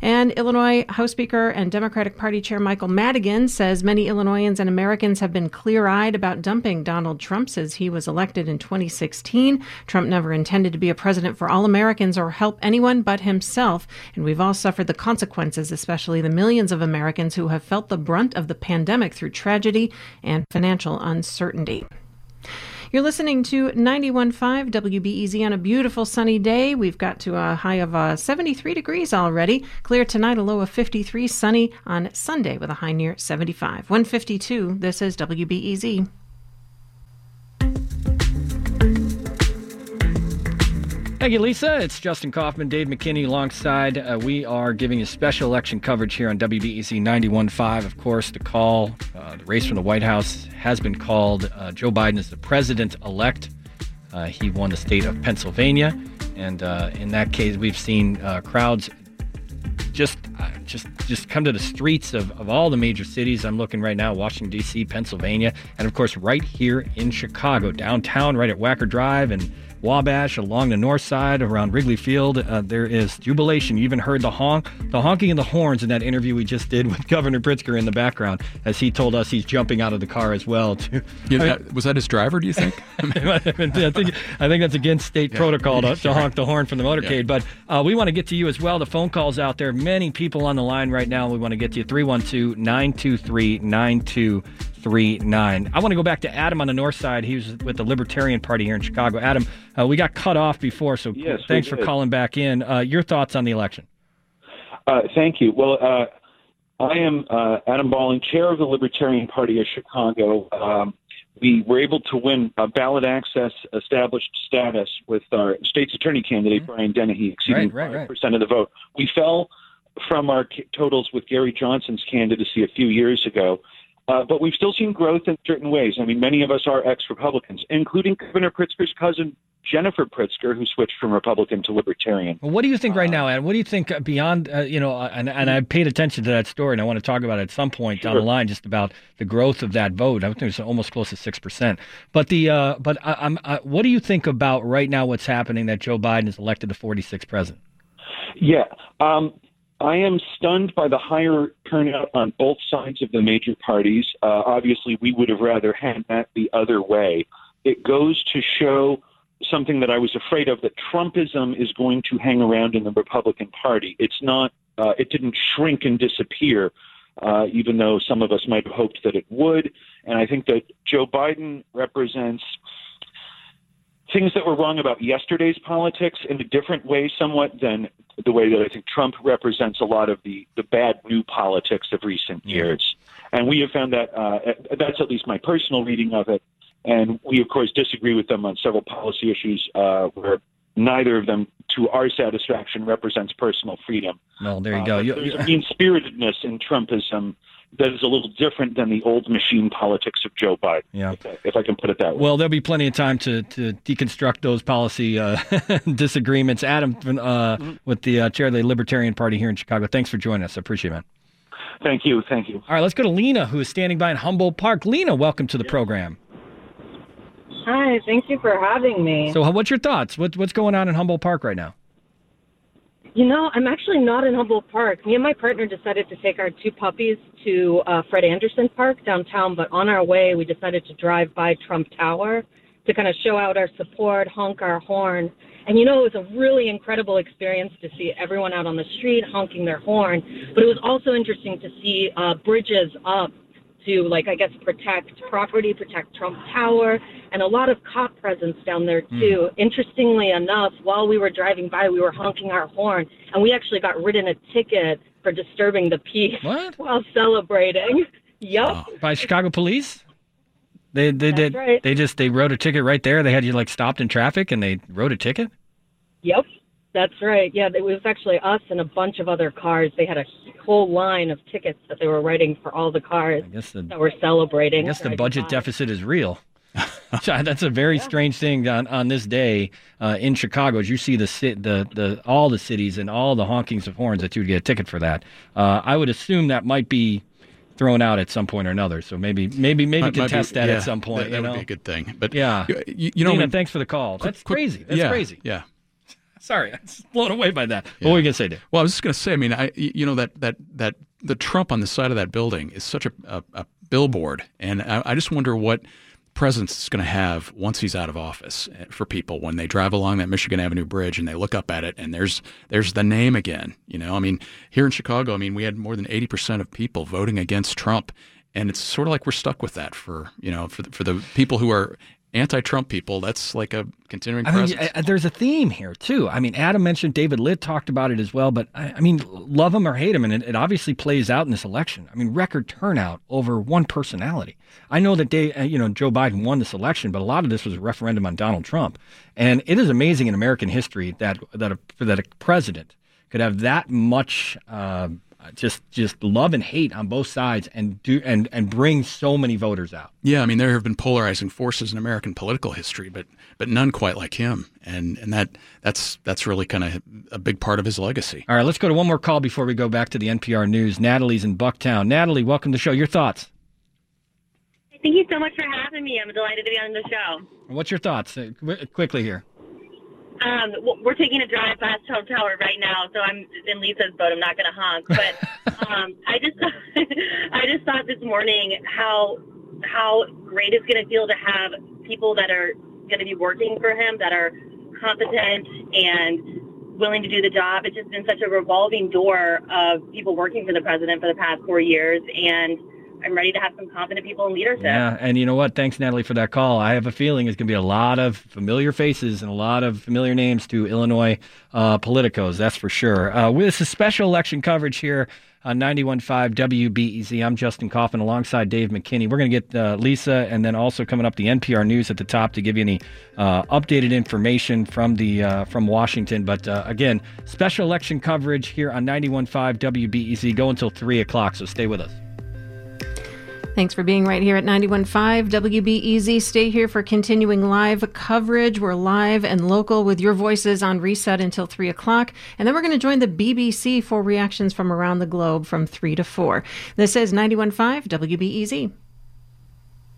[0.00, 5.20] And Illinois House Speaker and Democratic Party Chair Michael Madigan says many Illinoisans and Americans
[5.20, 9.64] have been clear eyed about dumping Donald Trump since he was elected in 2016.
[9.86, 13.86] Trump never intended to be a president for all Americans or help anyone but himself,
[14.16, 17.98] and we've all suffered the consequences, especially the millions of Americans who have felt the
[17.98, 21.84] brunt of the pandemic through tragedy and financial uncertainty.
[22.90, 26.74] You're listening to 91.5 WBEZ on a beautiful sunny day.
[26.74, 29.66] We've got to a high of uh, 73 degrees already.
[29.82, 31.28] Clear tonight, a low of 53.
[31.28, 33.90] Sunny on Sunday with a high near 75.
[33.90, 34.76] 152.
[34.78, 36.08] This is WBEZ.
[41.22, 41.76] Thank you, Lisa.
[41.76, 43.96] It's Justin Kaufman, Dave McKinney alongside.
[43.96, 47.84] Uh, we are giving you special election coverage here on WBEZ 91.5.
[47.84, 51.48] Of course, the call, uh, the race from the White House has been called.
[51.54, 53.50] Uh, Joe Biden is the president elect.
[54.12, 55.96] Uh, he won the state of Pennsylvania.
[56.34, 58.90] And uh, in that case, we've seen uh, crowds
[59.92, 60.18] just
[60.64, 63.44] just just come to the streets of, of all the major cities.
[63.44, 68.36] I'm looking right now, Washington, D.C., Pennsylvania, and of course, right here in Chicago, downtown,
[68.36, 69.52] right at Wacker Drive and
[69.82, 72.38] Wabash, along the north side around Wrigley Field.
[72.38, 73.76] Uh, there is jubilation.
[73.76, 76.68] You even heard the honk, the honking of the horns in that interview we just
[76.68, 80.00] did with Governor Pritzker in the background, as he told us he's jumping out of
[80.00, 80.76] the car as well.
[80.76, 82.38] To, yeah, I mean, was that his driver?
[82.38, 82.80] Do you think?
[82.98, 85.38] I think I think that's against state yeah.
[85.38, 87.28] protocol to, to, honk the horn from the motorcade.
[87.28, 87.38] Yeah.
[87.38, 88.78] But uh, we want to get to you as well.
[88.78, 89.72] The phone calls out there.
[89.72, 91.28] Many people on the line right now.
[91.28, 91.84] We want to get to you.
[91.84, 93.58] 312 923
[94.84, 95.70] 9239.
[95.74, 97.24] I want to go back to Adam on the north side.
[97.24, 99.18] He was with the Libertarian Party here in Chicago.
[99.18, 99.46] Adam,
[99.78, 102.62] uh, we got cut off before, so yes, thanks for calling back in.
[102.62, 103.86] Uh, your thoughts on the election?
[104.86, 105.52] Uh, thank you.
[105.52, 106.06] Well, uh,
[106.82, 110.48] I am uh, Adam Balling, chair of the Libertarian Party of Chicago.
[110.52, 110.94] Um,
[111.40, 116.62] we were able to win a ballot access established status with our state's attorney candidate,
[116.62, 116.72] mm-hmm.
[116.72, 118.20] Brian Dennis, exceeding right, right, right.
[118.22, 118.70] 5% of the vote.
[118.96, 119.48] We fell
[120.08, 123.60] from our totals with Gary Johnson's candidacy a few years ago.
[124.08, 125.94] Uh, but we've still seen growth in certain ways.
[126.00, 129.36] I mean, many of us are ex Republicans, including Governor Pritzker's cousin,
[129.70, 132.38] Jennifer Pritzker, who switched from Republican to Libertarian.
[132.42, 133.44] Well, what do you think right now, Adam?
[133.44, 136.30] What do you think beyond, uh, you know, uh, and, and I paid attention to
[136.30, 138.10] that story, and I want to talk about it at some point sure.
[138.10, 140.24] down the line, just about the growth of that vote.
[140.24, 141.78] I think it's almost close to six percent.
[142.10, 145.06] But the, uh, but I, I'm, I, what do you think about right now?
[145.06, 147.62] What's happening that Joe Biden is elected the 46th president?
[148.34, 148.64] Yeah,
[148.98, 149.32] um,
[149.82, 154.06] I am stunned by the higher turnout on both sides of the major parties.
[154.22, 157.26] Uh, obviously, we would have rather had that the other way.
[157.64, 159.02] It goes to show
[159.50, 162.92] something that I was afraid of that Trumpism is going to hang around in the
[162.92, 163.96] Republican Party.
[163.98, 166.70] It's not, uh, it didn't shrink and disappear,
[167.20, 169.72] uh, even though some of us might have hoped that it would.
[170.04, 172.44] And I think that Joe Biden represents
[174.12, 177.88] things that were wrong about yesterday's politics in a different way, somewhat than
[178.24, 181.88] the way that I think Trump represents a lot of the, the bad new politics
[181.92, 182.96] of recent years.
[183.32, 184.40] And we have found that uh,
[184.78, 186.42] that's at least my personal reading of it.
[186.84, 190.40] And we, of course, disagree with them on several policy issues uh, where
[190.76, 194.18] neither of them, to our satisfaction, represents personal freedom.
[194.42, 194.98] Well, there you go.
[194.98, 197.36] Uh, there's a mean spiritedness in Trumpism
[197.78, 200.82] that is a little different than the old machine politics of Joe Biden.
[200.92, 202.22] Yeah, if I, if I can put it that way.
[202.22, 205.38] Well, there'll be plenty of time to, to deconstruct those policy uh,
[205.94, 206.62] disagreements.
[206.62, 207.72] Adam, uh, mm-hmm.
[207.84, 210.58] with the uh, chair of the Libertarian Party here in Chicago, thanks for joining us.
[210.58, 211.04] I appreciate it, man.
[211.82, 212.22] Thank you.
[212.28, 212.62] Thank you.
[212.68, 214.84] All right, let's go to Lena, who is standing by in Humboldt Park.
[214.86, 216.18] Lena, welcome to the program.
[217.64, 219.32] Hi, thank you for having me.
[219.32, 220.18] So, what's your thoughts?
[220.18, 221.74] What, what's going on in Humboldt Park right now?
[223.14, 225.04] You know, I'm actually not in Humboldt Park.
[225.04, 229.04] Me and my partner decided to take our two puppies to uh, Fred Anderson Park
[229.04, 232.42] downtown, but on our way, we decided to drive by Trump Tower
[232.86, 235.30] to kind of show out our support, honk our horn.
[235.66, 238.84] And you know, it was a really incredible experience to see everyone out on the
[238.96, 240.22] street honking their horn,
[240.54, 243.30] but it was also interesting to see uh, bridges up
[243.84, 246.98] to like I guess protect property, protect Trump Tower,
[247.32, 249.20] and a lot of cop presence down there hmm.
[249.20, 249.48] too.
[249.50, 249.54] Mm.
[249.56, 253.80] Interestingly enough, while we were driving by, we were honking our horn, and we actually
[253.80, 256.74] got written a ticket for disturbing the peace what?
[256.78, 258.04] while celebrating.
[258.40, 258.86] Yup.
[258.88, 258.96] Oh.
[259.00, 260.04] By Chicago police.
[260.94, 261.82] They they That's did right.
[261.82, 263.22] they just they wrote a ticket right there.
[263.22, 265.50] They had you like stopped in traffic and they wrote a ticket.
[266.22, 266.44] Yep.
[266.92, 267.50] That's right.
[267.54, 269.90] Yeah, it was actually us and a bunch of other cars.
[269.96, 270.24] They had a
[270.62, 274.12] whole line of tickets that they were writing for all the cars the, that were
[274.20, 274.84] celebrating.
[274.84, 276.38] I guess the budget deficit is real.
[277.26, 278.02] That's a very yeah.
[278.02, 279.70] strange thing on, on this day
[280.00, 280.78] uh, in Chicago.
[280.78, 281.26] As you see the
[281.58, 284.56] the the all the cities and all the honkings of horns that you would get
[284.56, 285.24] a ticket for that.
[285.54, 287.22] Uh, I would assume that might be
[287.76, 289.02] thrown out at some point or another.
[289.02, 291.24] So maybe maybe maybe might, contest might be, that yeah, at some point.
[291.24, 291.50] That, that you know?
[291.50, 292.16] would be a good thing.
[292.18, 294.18] But yeah, you, you know, Nina, thanks for the call.
[294.18, 294.84] That's quick, crazy.
[294.84, 295.40] That's yeah, crazy.
[295.42, 295.62] Yeah.
[296.40, 296.80] Sorry, I'm
[297.12, 297.86] blown away by that.
[298.00, 298.08] Yeah.
[298.08, 298.64] What were you gonna say, Dave?
[298.70, 299.32] Well, I was just gonna say.
[299.32, 302.32] I mean, I you know that that that the Trump on the side of that
[302.32, 305.82] building is such a, a, a billboard, and I, I, just wonder what
[306.34, 309.66] presence it's going to have once he's out of office eh, for people when they
[309.66, 312.94] drive along that Michigan Avenue Bridge and they look up at it and there's there's
[312.94, 313.74] the name again.
[313.86, 316.60] You know, I mean, here in Chicago, I mean, we had more than eighty percent
[316.60, 318.12] of people voting against Trump,
[318.54, 321.04] and it's sort of like we're stuck with that for you know for the, for
[321.04, 321.96] the people who are
[322.34, 324.80] anti-Trump people, that's like a continuing I presence.
[324.80, 326.28] mean, uh, there's a theme here too.
[326.28, 329.22] I mean, Adam mentioned David Litt talked about it as well, but I, I mean,
[329.28, 332.08] love him or hate him, and it, it, obviously plays out in this election.
[332.12, 334.56] I mean, record turnout over one personality.
[334.90, 337.44] I know that they, uh, you know, Joe Biden won this election, but a lot
[337.44, 338.98] of this was a referendum on Donald Trump,
[339.36, 342.96] and it is amazing in American history that that a, that a president
[343.30, 344.56] could have that much.
[344.68, 345.08] Uh,
[345.54, 349.56] just just love and hate on both sides and do and and bring so many
[349.56, 350.10] voters out.
[350.22, 353.26] Yeah, I mean there have been polarizing forces in American political history, but
[353.58, 357.60] but none quite like him, and and that that's that's really kind of a big
[357.60, 358.44] part of his legacy.
[358.48, 360.68] All right, let's go to one more call before we go back to the NPR
[360.68, 361.00] news.
[361.00, 362.06] Natalie's in Bucktown.
[362.06, 362.92] Natalie, welcome to the show.
[362.92, 363.50] Your thoughts?
[365.02, 366.20] Thank you so much for having me.
[366.24, 367.46] I'm delighted to be on the show.
[367.74, 368.38] What's your thoughts?
[368.38, 368.52] Uh,
[368.92, 369.44] quickly here.
[370.44, 374.32] Um, we're taking a drive past Trump Tower right now, so I'm in Lisa's boat.
[374.32, 376.58] I'm not going to honk, but um, I just
[377.52, 379.38] I just thought this morning how
[379.84, 381.72] how great it's going to feel to have
[382.04, 382.72] people that are
[383.08, 384.52] going to be working for him that are
[385.00, 387.84] competent and willing to do the job.
[387.84, 391.38] It's just been such a revolving door of people working for the president for the
[391.38, 392.78] past four years, and
[393.24, 394.84] I'm ready to have some confident people in leadership.
[394.84, 395.74] Yeah, and you know what?
[395.74, 396.78] Thanks, Natalie, for that call.
[396.78, 399.54] I have a feeling it's going to be a lot of familiar faces and a
[399.54, 401.38] lot of familiar names to Illinois
[401.72, 402.56] uh, politicos.
[402.56, 403.34] That's for sure.
[403.34, 405.28] Uh, this special election coverage here
[405.64, 407.44] on 91.5 WBEZ.
[407.44, 409.28] I'm Justin Kaufman alongside Dave McKinney.
[409.28, 412.16] We're going to get uh, Lisa and then also coming up the NPR News at
[412.16, 413.00] the top to give you any
[413.36, 416.44] uh, updated information from the uh, from Washington.
[416.44, 420.54] But uh, again, special election coverage here on 91.5 WBEZ.
[420.56, 422.12] Go until 3 o'clock, so stay with us.
[423.74, 426.42] Thanks for being right here at 91.5 WBEZ.
[426.42, 428.78] Stay here for continuing live coverage.
[428.78, 432.34] We're live and local with your voices on Reset until 3 o'clock.
[432.58, 435.86] And then we're going to join the BBC for reactions from around the globe from
[435.86, 436.62] 3 to 4.
[436.96, 438.92] This is 91.5 WBEZ.